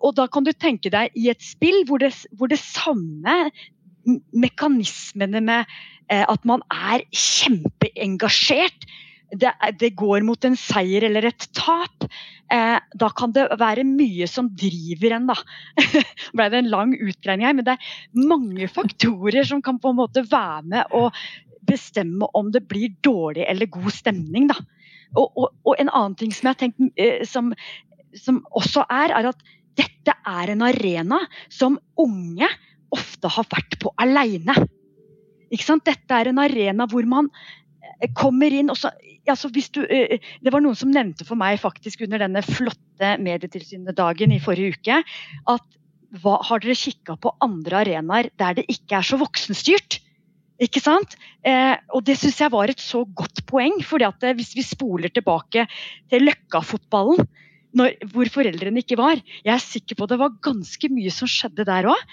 og 0.00 0.14
da 0.16 0.24
kan 0.32 0.46
du 0.46 0.52
tenke 0.56 0.92
deg 0.92 1.12
i 1.18 1.28
et 1.32 1.42
spill 1.44 1.82
hvor 1.88 2.00
det, 2.00 2.14
hvor 2.38 2.48
det 2.48 2.60
samme 2.62 3.50
mekanismene 4.32 5.42
med 5.44 5.68
eh, 6.10 6.24
at 6.24 6.44
man 6.48 6.64
er 6.72 7.04
kjempeengasjert 7.12 8.88
det, 9.30 9.52
det, 9.78 9.92
går 9.94 10.24
mot 10.26 10.44
en 10.44 10.56
seier 10.58 11.04
eller 11.06 11.28
et 11.28 11.44
tap, 11.54 12.06
eh, 12.50 12.78
da 12.98 13.10
kan 13.14 13.30
det 13.36 13.44
være 13.60 13.84
mye 13.86 14.26
som 14.26 14.48
driver 14.58 15.14
en. 15.14 15.28
da. 15.30 15.36
ble 16.34 16.48
det 16.50 16.58
en 16.58 16.72
lang 16.72 16.96
utgreining 16.96 17.46
her, 17.46 17.54
men 17.54 17.68
det 17.68 17.76
er 17.76 18.24
mange 18.26 18.66
faktorer 18.66 19.46
som 19.46 19.62
kan 19.62 19.78
på 19.78 19.92
en 19.92 20.00
måte 20.00 20.26
være 20.26 20.64
med 20.72 20.96
å 20.96 21.06
bestemme 21.70 22.26
om 22.34 22.50
det 22.50 22.64
blir 22.66 22.96
dårlig 23.06 23.46
eller 23.46 23.70
god 23.70 23.94
stemning. 23.94 24.50
da. 24.50 24.58
Og, 25.14 25.30
og, 25.34 25.54
og 25.66 25.78
en 25.78 25.90
annen 25.90 26.18
ting 26.18 26.34
som 26.34 26.48
jeg 26.48 26.56
har 26.56 26.60
tenkt 26.64 26.98
eh, 26.98 27.22
som 27.26 27.54
som 28.18 28.42
også 28.56 28.84
er, 28.90 29.14
er 29.16 29.30
at 29.30 29.48
dette 29.78 30.14
er 30.26 30.52
en 30.52 30.66
arena 30.66 31.20
som 31.52 31.78
unge 32.00 32.48
ofte 32.94 33.30
har 33.30 33.46
vært 33.50 33.78
på 33.82 33.92
aleine. 34.02 34.56
Dette 35.50 36.14
er 36.14 36.30
en 36.30 36.42
arena 36.42 36.86
hvor 36.90 37.06
man 37.10 37.30
eh, 37.30 38.10
kommer 38.16 38.52
inn 38.54 38.70
også, 38.70 38.90
altså 39.30 39.50
du, 39.50 39.82
eh, 39.86 40.18
Det 40.18 40.52
var 40.52 40.62
noen 40.62 40.78
som 40.78 40.92
nevnte 40.94 41.26
for 41.26 41.38
meg 41.38 41.60
faktisk 41.62 42.02
under 42.06 42.22
denne 42.22 42.42
flotte 42.46 43.16
Medietilsynet-dagen 43.22 44.34
i 44.34 44.42
forrige 44.42 44.78
uke 44.78 45.00
at 45.00 45.66
hva, 46.20 46.40
har 46.42 46.62
dere 46.62 46.74
kikka 46.74 47.16
på 47.22 47.32
andre 47.42 47.84
arenaer 47.84 48.30
der 48.38 48.58
det 48.58 48.66
ikke 48.70 48.98
er 48.98 49.06
så 49.06 49.18
voksenstyrt? 49.20 50.00
Ikke 50.60 50.82
sant? 50.82 51.14
Eh, 51.46 51.76
og 51.94 52.04
det 52.04 52.18
syns 52.20 52.40
jeg 52.42 52.52
var 52.52 52.70
et 52.70 52.82
så 52.82 53.04
godt 53.04 53.44
poeng. 53.48 53.80
fordi 53.86 54.04
at 54.04 54.22
eh, 54.22 54.34
Hvis 54.36 54.54
vi 54.56 54.62
spoler 54.66 55.08
tilbake 55.08 55.66
til 56.10 56.26
Løkka-fotballen, 56.26 57.24
når, 57.76 57.94
hvor 58.12 58.30
foreldrene 58.32 58.82
ikke 58.82 58.98
var. 59.00 59.20
Jeg 59.44 59.54
er 59.54 59.62
sikker 59.62 59.98
på 59.98 60.08
det 60.10 60.18
var 60.20 60.36
ganske 60.44 60.90
mye 60.92 61.12
som 61.14 61.30
skjedde 61.30 61.66
der 61.68 61.90
òg. 61.92 62.04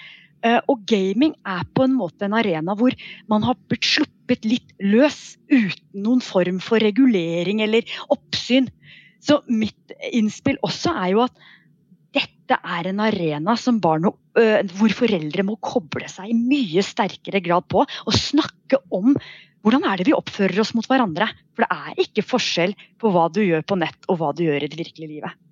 Eh, 0.46 0.60
og 0.70 0.84
gaming 0.86 1.34
er 1.48 1.64
på 1.74 1.88
en 1.88 1.96
måte 1.98 2.28
en 2.28 2.36
arena 2.38 2.76
hvor 2.78 2.94
man 3.30 3.42
har 3.42 3.58
blitt 3.66 3.88
sluppet 3.88 4.46
litt 4.46 4.70
løs 4.78 5.34
uten 5.50 6.04
noen 6.04 6.22
form 6.22 6.60
for 6.62 6.82
regulering 6.82 7.62
eller 7.64 7.86
oppsyn. 8.14 8.68
Så 9.18 9.40
mitt 9.50 9.96
innspill 10.14 10.60
også 10.66 10.94
er 10.94 11.14
jo 11.16 11.24
at 11.26 11.46
dette 12.14 12.56
er 12.62 12.88
en 12.88 13.02
arena 13.04 13.56
barn 13.82 14.06
øh, 14.08 14.62
hvor 14.78 14.94
foreldre 14.94 15.44
må 15.44 15.58
koble 15.60 16.06
seg 16.08 16.30
i 16.30 16.38
mye 16.38 16.86
sterkere 16.86 17.42
grad 17.44 17.66
på 17.68 17.82
og 17.82 18.14
snakke 18.14 18.78
om 18.94 19.18
hvordan 19.66 19.84
er 19.90 19.98
det 19.98 20.06
vi 20.08 20.16
oppfører 20.16 20.62
oss 20.62 20.72
mot 20.76 20.86
hverandre. 20.86 21.26
For 21.56 21.66
det 21.66 21.74
er 21.74 22.06
ikke 22.06 22.24
forskjell 22.24 22.78
på 23.02 23.10
hva 23.12 23.26
du 23.34 23.42
gjør 23.42 23.66
på 23.66 23.76
nett 23.82 24.08
og 24.08 24.22
hva 24.22 24.30
du 24.32 24.46
gjør 24.46 24.64
i 24.64 24.70
det 24.70 24.78
virkelige 24.78 25.18
livet. 25.18 25.47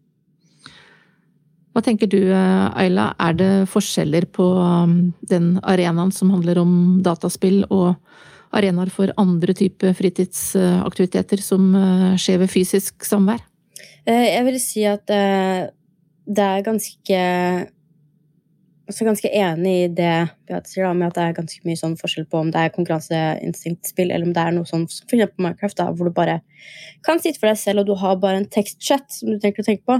Hva 1.76 1.82
tenker 1.84 2.08
du, 2.08 2.22
Ayla, 2.32 3.10
er 3.20 3.34
det 3.36 3.50
forskjeller 3.68 4.24
på 4.32 4.44
um, 4.56 5.10
den 5.28 5.58
arenaen 5.60 6.08
som 6.08 6.30
handler 6.32 6.62
om 6.62 6.70
dataspill 7.04 7.66
og 7.68 7.98
arenaer 8.56 8.88
for 8.88 9.12
andre 9.20 9.52
typer 9.52 9.92
fritidsaktiviteter 9.98 11.42
som 11.44 11.66
uh, 11.76 12.14
skjer 12.16 12.40
ved 12.40 12.48
fysisk 12.48 13.04
samvær? 13.04 13.44
Eh, 14.08 14.28
jeg 14.30 14.46
vil 14.46 14.56
si 14.62 14.86
at 14.88 15.12
eh, 15.12 15.66
det 16.24 16.46
er 16.46 16.64
ganske 16.64 17.20
også 18.86 19.06
ganske 19.08 19.30
enig 19.34 19.72
i 19.82 19.86
det 19.98 20.14
Beate 20.46 20.70
sier, 20.70 20.88
med 20.94 21.10
at 21.10 21.16
det 21.18 21.24
er 21.26 21.36
ganske 21.40 21.66
mye 21.66 21.78
sånn 21.78 21.96
forskjell 21.98 22.28
på 22.30 22.40
om 22.40 22.52
det 22.54 22.62
er 22.62 22.74
konkurranseinstinktspill, 22.74 24.12
eller 24.14 24.28
om 24.28 24.34
det 24.34 24.44
er 24.44 24.54
noe 24.54 24.68
sånn 24.68 24.86
som 24.88 25.10
eksempel 25.10 25.42
Minecraft, 25.42 25.76
da, 25.80 25.90
hvor 25.90 26.08
du 26.08 26.14
bare 26.14 26.38
kan 27.04 27.20
sitte 27.20 27.42
for 27.42 27.50
deg 27.50 27.58
selv, 27.60 27.82
og 27.82 27.90
du 27.90 27.96
har 27.98 28.20
bare 28.22 28.40
en 28.40 28.48
tekstchat 28.48 29.10
som 29.10 29.32
du 29.32 29.40
tenker 29.42 29.64
å 29.64 29.66
tenke 29.66 29.82
på. 29.90 29.98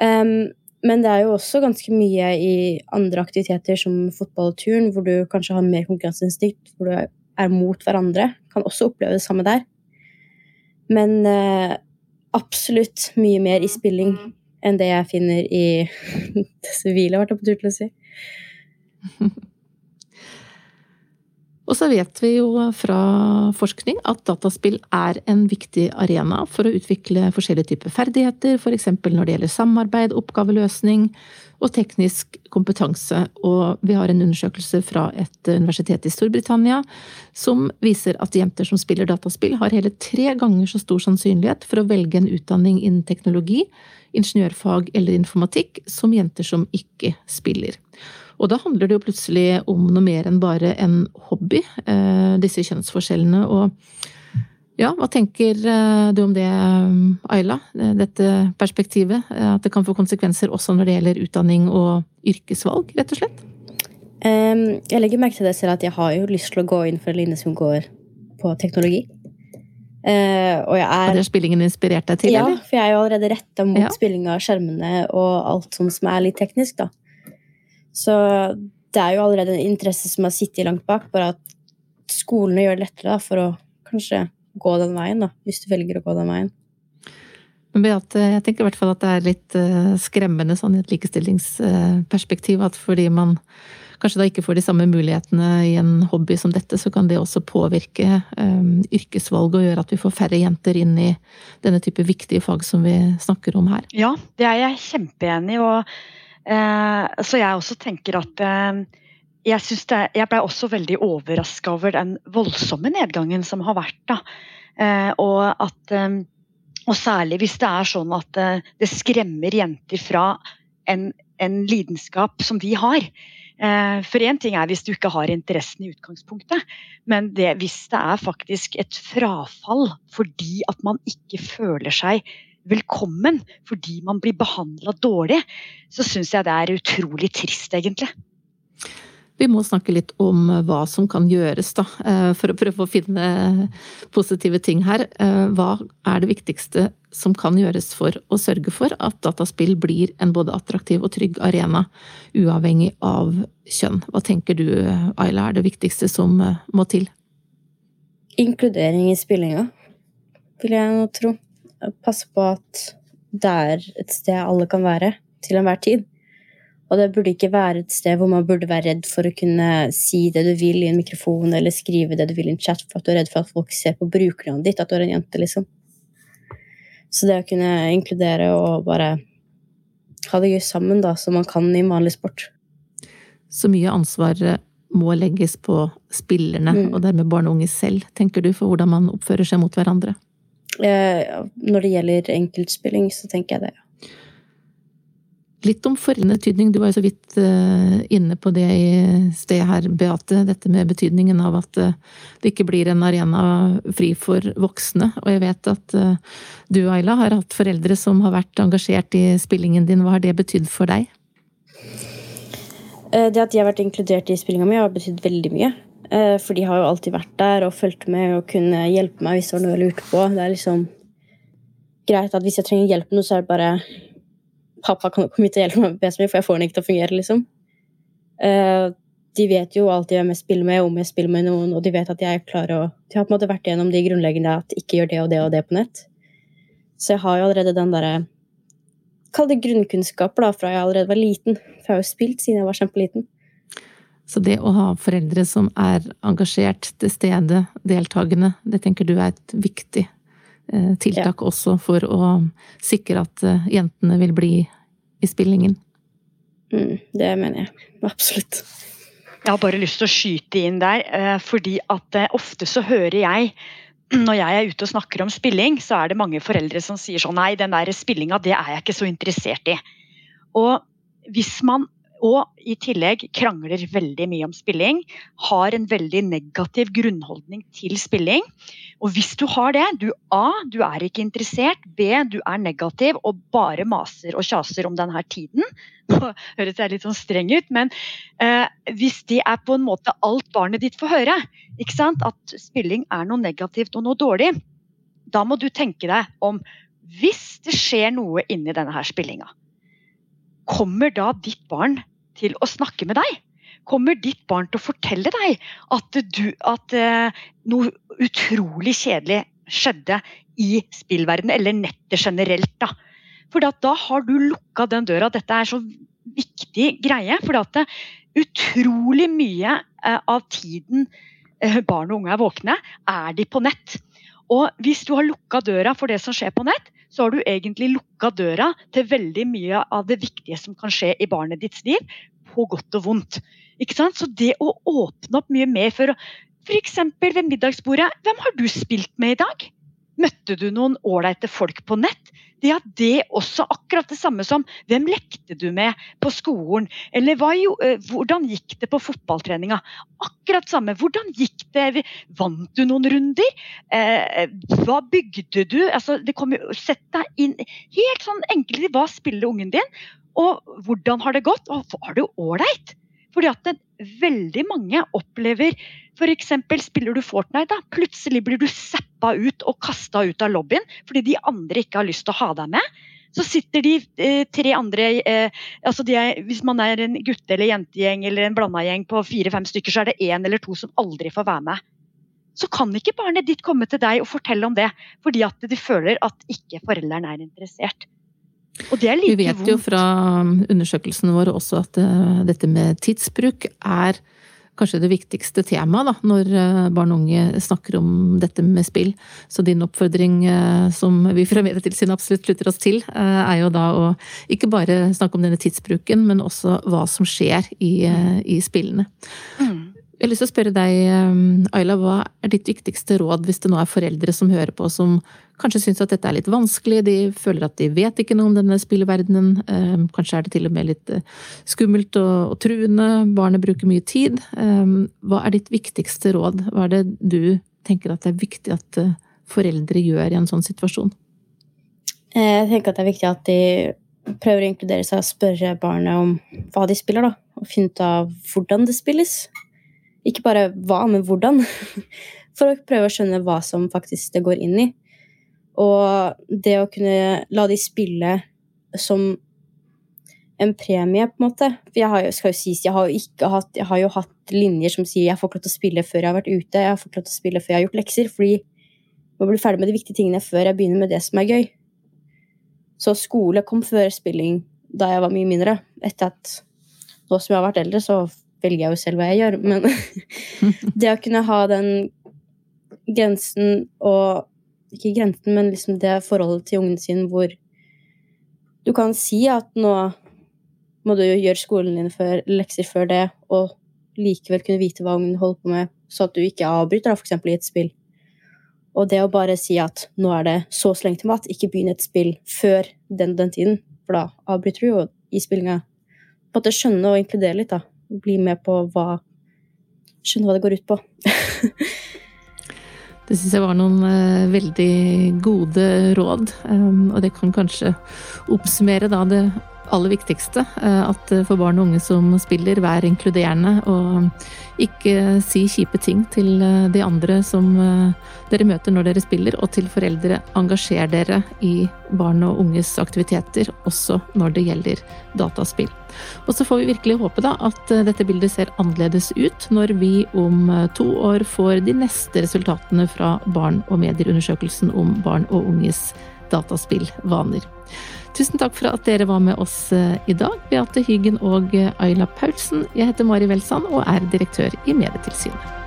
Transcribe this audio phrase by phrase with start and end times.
[0.00, 0.54] Um,
[0.84, 2.54] men det er jo også ganske mye i
[2.92, 8.34] andre aktiviteter som fotballturen, hvor du kanskje har mer konkurranseinstinkt, hvor du er mot hverandre.
[8.52, 9.64] Kan også oppleve det samme der.
[10.92, 11.76] Men eh,
[12.36, 14.12] absolutt mye mer i spilling
[14.64, 15.64] enn det jeg finner i
[16.36, 17.90] det sivile, ble jeg på tur til å si.
[21.64, 22.98] Og så vet vi jo fra
[23.56, 28.90] forskning at dataspill er en viktig arena for å utvikle forskjellige typer ferdigheter, f.eks.
[29.00, 31.08] Når det gjelder samarbeid, oppgaveløsning
[31.64, 33.22] og teknisk kompetanse.
[33.46, 36.82] Og vi har en undersøkelse fra et universitet i Storbritannia
[37.32, 41.80] som viser at jenter som spiller dataspill, har hele tre ganger så stor sannsynlighet for
[41.80, 43.64] å velge en utdanning innen teknologi,
[44.14, 47.80] ingeniørfag eller informatikk som jenter som ikke spiller.
[48.40, 52.64] Og da handler det jo plutselig om noe mer enn bare en hobby, eh, disse
[52.66, 53.44] kjønnsforskjellene.
[53.46, 53.70] Og
[54.80, 56.48] ja, hva tenker eh, du om det,
[57.30, 57.60] Ayla?
[57.78, 59.30] Eh, dette perspektivet?
[59.30, 63.44] At det kan få konsekvenser også når det gjelder utdanning og yrkesvalg, rett og slett?
[64.24, 66.96] Jeg legger merke til det selv at jeg har jo lyst til å gå inn
[66.96, 67.90] for en linje som går
[68.40, 69.02] på teknologi.
[70.00, 72.62] og jeg er Og det spillingen inspirert deg til, ja, eller?
[72.64, 73.92] For jeg er jo allerede retta mot ja.
[73.92, 76.88] spilling av skjermene og alt sånt som er litt teknisk, da.
[77.94, 78.14] Så
[78.94, 81.54] det er jo allerede en interesse som har sittet langt bak, bare at
[82.10, 83.46] skolene gjør det lettere da, for å
[83.88, 84.26] kanskje
[84.60, 86.52] gå den veien, da, hvis du velger å gå den veien.
[87.74, 90.82] Men Beate, jeg tenker i hvert fall at det er litt uh, skremmende sånn i
[90.84, 93.34] et likestillingsperspektiv at fordi man
[94.02, 97.18] kanskje da ikke får de samme mulighetene i en hobby som dette, så kan det
[97.18, 101.08] også påvirke um, yrkesvalget og gjøre at vi får færre jenter inn i
[101.66, 103.88] denne type viktige fag som vi snakker om her.
[103.96, 105.62] Ja, det er jeg kjempeenig i.
[105.62, 108.80] og Eh, så jeg også tenker at eh,
[109.48, 114.00] jeg, det, jeg ble også veldig overraska over den voldsomme nedgangen som har vært.
[114.10, 114.18] Da.
[114.76, 115.94] Eh, og, at,
[116.84, 118.42] og særlig hvis det er sånn at
[118.80, 120.26] det skremmer jenter fra
[120.90, 123.08] en, en lidenskap som de har.
[123.54, 126.64] For én ting er hvis du ikke har interessen i utgangspunktet,
[127.06, 132.26] men det, hvis det er faktisk et frafall fordi at man ikke føler seg
[132.68, 135.40] velkommen fordi man blir behandla dårlig,
[135.92, 138.10] så syns jeg det er utrolig trist, egentlig.
[139.34, 142.90] Vi må snakke litt om hva som kan gjøres, da, eh, for å prøve å
[142.90, 143.68] finne
[144.14, 145.08] positive ting her.
[145.18, 150.14] Eh, hva er det viktigste som kan gjøres for å sørge for at dataspill blir
[150.22, 151.86] en både attraktiv og trygg arena,
[152.32, 153.34] uavhengig av
[153.66, 154.04] kjønn?
[154.06, 154.70] Hva tenker du,
[155.18, 157.08] Ayla, er det viktigste som eh, må til?
[158.38, 159.66] Inkludering i spillinga,
[160.62, 161.34] vil jeg nå tro
[162.04, 162.82] passe på at
[163.34, 165.14] det er et sted alle kan være
[165.44, 166.04] til enhver tid.
[166.92, 169.68] Og det burde ikke være et sted hvor man burde være redd for å kunne
[169.96, 172.84] si det du vil i en mikrofon, eller skrive det du vil i en chat
[172.84, 175.06] for at du er redd for at folk ser på brukernavnet ditt at du er
[175.06, 175.66] en jente, liksom.
[177.14, 179.14] Så det å kunne inkludere og bare
[180.30, 182.48] ha det gøy sammen, da, som man kan i en vanlig sport.
[183.48, 184.40] Så mye ansvar
[184.94, 186.88] må legges på spillerne, mm.
[186.94, 190.14] og dermed barn og unge selv, tenker du, for hvordan man oppfører seg mot hverandre?
[190.82, 193.80] Eh, når det gjelder enkeltspilling, så tenker jeg det, ja.
[195.64, 196.74] Litt om forrige betydning.
[196.74, 198.88] Du var jo så vidt uh, inne på det i
[199.32, 200.42] sted her, Beate.
[200.44, 201.94] Dette med betydningen av at uh,
[202.42, 203.44] det ikke blir en arena
[203.96, 205.08] fri for voksne.
[205.22, 205.96] Og jeg vet at
[206.68, 210.04] du, Ayla, har hatt foreldre som har vært engasjert i spillingen din.
[210.04, 211.08] Hva har det betydd for deg?
[213.14, 215.72] Det at de har vært inkludert i spillinga mi, har betydd veldig mye.
[216.10, 219.38] Eh, for de har jo alltid vært der og fulgt med og kunne hjelpe meg
[219.38, 220.24] hvis det var noe jeg lurte på.
[220.34, 220.82] Det er liksom
[222.08, 223.70] greit at hvis jeg trenger hjelp med noe, så er det bare
[224.84, 226.84] Pappa kan komme hit og hjelpe meg med PC-en for jeg får den ikke til
[226.84, 227.38] å fungere, liksom.
[228.44, 228.88] Eh,
[229.34, 231.92] de vet jo alltid hvem jeg spiller med, om jeg spiller med noen, og de
[231.94, 234.74] vet at jeg klarer å De har på en måte vært gjennom de grunnleggende at
[234.76, 236.04] ikke gjør det og det og det på nett.
[237.00, 238.14] Så jeg har jo allerede den derre
[239.34, 241.56] Kall det grunnkunnskaper da, fra jeg allerede var liten.
[241.82, 243.24] For jeg har jo spilt siden jeg var kjempeliten.
[244.26, 249.34] Så det å ha foreldre som er engasjert, til stede, deltakende, det tenker du er
[249.34, 251.50] et viktig eh, tiltak ja.
[251.50, 252.30] også for å
[252.82, 255.76] sikre at eh, jentene vil bli i spillingen?
[256.72, 257.90] Mm, det mener jeg.
[258.04, 258.64] Absolutt.
[259.44, 263.20] Jeg har bare lyst til å skyte inn der, eh, fordi at ofte så hører
[263.20, 263.52] jeg
[264.26, 267.20] når jeg er ute og snakker om spilling, så er det mange foreldre som sier
[267.20, 269.76] sånn Nei, den der spillinga, det er jeg ikke så interessert i.
[270.56, 270.80] Og
[271.34, 271.86] hvis man
[272.24, 275.02] og i tillegg krangler veldig mye om spilling.
[275.50, 278.44] Har en veldig negativ grunnholdning til spilling.
[279.04, 281.82] Og hvis du har det, du A, du er ikke interessert.
[281.98, 285.66] B, du er negativ og bare maser og kjaser om denne tiden.
[286.12, 287.92] Nå høres jeg litt sånn streng ut, men
[288.40, 288.64] eh,
[288.96, 291.36] hvis det er på en måte alt barnet ditt får høre,
[291.80, 292.24] ikke sant?
[292.24, 294.54] at spilling er noe negativt og noe dårlig,
[295.28, 296.60] da må du tenke deg om
[297.20, 299.48] hvis det skjer noe inni denne her spillinga,
[300.68, 301.98] kommer da ditt barn
[302.38, 303.40] til å snakke med deg?
[303.88, 305.58] Kommer ditt barn til å fortelle deg
[305.94, 307.90] at, du, at uh, noe
[308.22, 310.20] utrolig kjedelig skjedde
[310.60, 312.72] i spillverdenen, eller nettet generelt?
[312.80, 312.92] da?
[313.52, 315.28] For da har du lukka den døra.
[315.32, 315.82] Dette er så
[316.24, 317.38] viktig greie.
[317.44, 317.84] For
[318.34, 321.06] utrolig mye uh, av tiden
[321.86, 322.74] barn og unge er våkne,
[323.08, 323.96] er de på nett.
[324.52, 327.42] Og hvis du har lukka døra for det som skjer på nett, så har du
[327.46, 331.84] egentlig lukka døra til veldig mye av det viktige som kan skje i barnet ditts
[331.86, 332.00] liv,
[332.54, 333.40] på godt og vondt.
[333.82, 334.18] Ikke sant?
[334.18, 336.14] Så det å åpne opp mye mer for
[336.64, 336.98] F.eks.
[337.20, 338.08] ved middagsbordet.
[338.24, 339.66] Hvem har du spilt med i dag?
[340.20, 342.32] Møtte du noen ålreite folk på nett?
[342.64, 346.86] Er det også akkurat det samme som hvem lekte du med på skolen?
[347.12, 349.80] Eller jo, eh, hvordan gikk det på fotballtreninga?
[350.24, 350.94] Akkurat samme.
[350.96, 352.04] Hvordan gikk det?
[352.38, 353.50] Vant du noen runder?
[353.92, 354.48] Eh,
[354.80, 355.80] hva bygde du?
[355.90, 359.94] Altså, det kommer, sett deg inn helt sånn enkelt i hva spiller ungen din?
[360.40, 361.68] Og hvordan har det gått?
[361.68, 362.96] Og var det ålreit?
[363.34, 363.78] Fordi at det,
[364.20, 365.74] veldig mange opplever
[366.18, 366.52] f.eks.
[366.82, 367.80] spiller du Fortnite, da.
[367.94, 372.08] plutselig blir du zappa ut og kasta ut av lobbyen fordi de andre ikke har
[372.08, 372.94] lyst til å ha deg med.
[373.34, 377.72] Så sitter de eh, tre andre eh, altså er, Hvis man er en gutte- eller
[377.72, 380.92] jentegjeng eller en blanda gjeng på fire-fem stykker, så er det én eller to som
[381.00, 381.82] aldri får være med.
[382.54, 384.86] Så kan ikke barnet ditt komme til deg og fortelle om det,
[385.26, 388.06] fordi at de føler at ikke foreldrene er interessert.
[388.74, 389.68] Like Vi vet vondt.
[389.70, 390.02] jo fra
[390.42, 394.18] undersøkelsene våre også at uh, dette med tidsbruk er
[394.74, 398.08] kanskje det viktigste temaet når uh, barn og unge snakker om
[398.42, 399.12] dette med spill.
[399.46, 403.86] Så din oppfordring, uh, som vi fra Medietilsynet absolutt slutter oss til, er jo da
[403.94, 404.12] å
[404.50, 407.94] ikke bare snakke om denne tidsbruken, men også hva som skjer i,
[408.42, 409.06] i spillene.
[409.62, 409.83] Mm.
[410.14, 413.58] Jeg har lyst til å spørre deg, um, Ayla, hva er ditt viktigste råd hvis
[413.64, 415.16] det nå er foreldre som hører på, som
[415.60, 418.54] kanskje syns at dette er litt vanskelig, de føler at de vet ikke noe om
[418.56, 421.24] denne spillverdenen, um, kanskje er det til og med litt uh,
[421.68, 424.38] skummelt og, og truende, barnet bruker mye tid.
[424.54, 426.62] Um, hva er ditt viktigste råd?
[426.70, 429.12] Hva er det du tenker at det er viktig at uh,
[429.50, 431.12] foreldre gjør i en sånn situasjon?
[432.34, 435.74] Eh, jeg tenker at det er viktig at de prøver å inkludere seg og spørre
[435.80, 436.32] barnet om
[436.74, 437.60] hva de spiller, da.
[437.60, 439.36] Og finne ut av hvordan det spilles.
[440.24, 441.62] Ikke bare hva, men hvordan.
[442.58, 444.88] For å prøve å skjønne hva som faktisk det går inn i.
[445.80, 448.36] Og det å kunne la de spille
[448.94, 449.32] som
[450.62, 451.70] en premie, på en måte.
[451.88, 454.54] For jeg har jo, skal jo sies, jeg har jo hatt, jeg har jo hatt
[454.54, 456.84] linjer som sier jeg får ikke lov til å spille før jeg har vært ute,
[456.84, 458.30] jeg får ikke lov til å spille før jeg har gjort lekser.
[458.30, 458.54] Fordi
[459.40, 461.66] man blir ferdig med de viktige tingene før jeg begynner med det som er gøy.
[463.02, 464.62] Så skole kom før spilling
[464.94, 465.78] da jeg var mye mindre.
[466.06, 466.54] Etter at
[467.30, 468.22] nå som jeg har vært eldre, så
[468.64, 469.86] velger jeg jo selv hva jeg gjør, men
[471.00, 471.90] det å kunne ha den
[473.04, 474.50] grensen og
[474.94, 477.50] Ikke grensen, men liksom det forholdet til ungen sin hvor
[478.86, 479.94] du kan si at nå
[481.02, 483.72] må du gjøre skolen din før, lekser før det, og
[484.14, 487.34] likevel kunne vite hva ungen holder på med, så at du ikke avbryter da, f.eks.
[487.34, 487.90] i et spill.
[488.94, 491.72] Og det å bare si at nå er det så så lenge til mat, ikke
[491.72, 495.80] begynn et spill før den den tiden, for da avbryter du jo i spillinga.
[496.52, 499.20] På en måte skjønne og inkludere litt, da bli med på hva
[500.24, 500.96] Skjønne hva det går ut på.
[503.28, 504.94] det syns jeg var noen uh, veldig
[505.44, 505.84] gode
[506.16, 507.92] råd, um, og det kan kanskje
[508.48, 509.42] oppsummere da det
[509.92, 510.64] aller viktigste.
[510.80, 514.30] Uh, at for barn og unge som spiller, vær inkluderende og
[514.82, 517.74] ikke si kjipe ting til uh, de andre som
[518.50, 523.70] dere møter når dere spiller, og til foreldre, engasjer dere i barn og unges aktiviteter,
[523.88, 525.04] også når det gjelder
[525.38, 525.90] dataspill.
[526.46, 529.94] Og så får vi virkelig håpe da at eh, dette bildet ser annerledes ut når
[530.00, 535.48] vi om eh, to år får de neste resultatene fra Barn og medier-undersøkelsen om barn
[535.50, 536.12] og unges
[536.52, 537.64] dataspillvaner.
[538.34, 541.70] Tusen takk for at dere var med oss eh, i dag, Beate Hyggen og
[542.02, 542.82] Ayla Paulsen.
[542.98, 545.83] Jeg heter Mari Welsand og er direktør i Medietilsynet.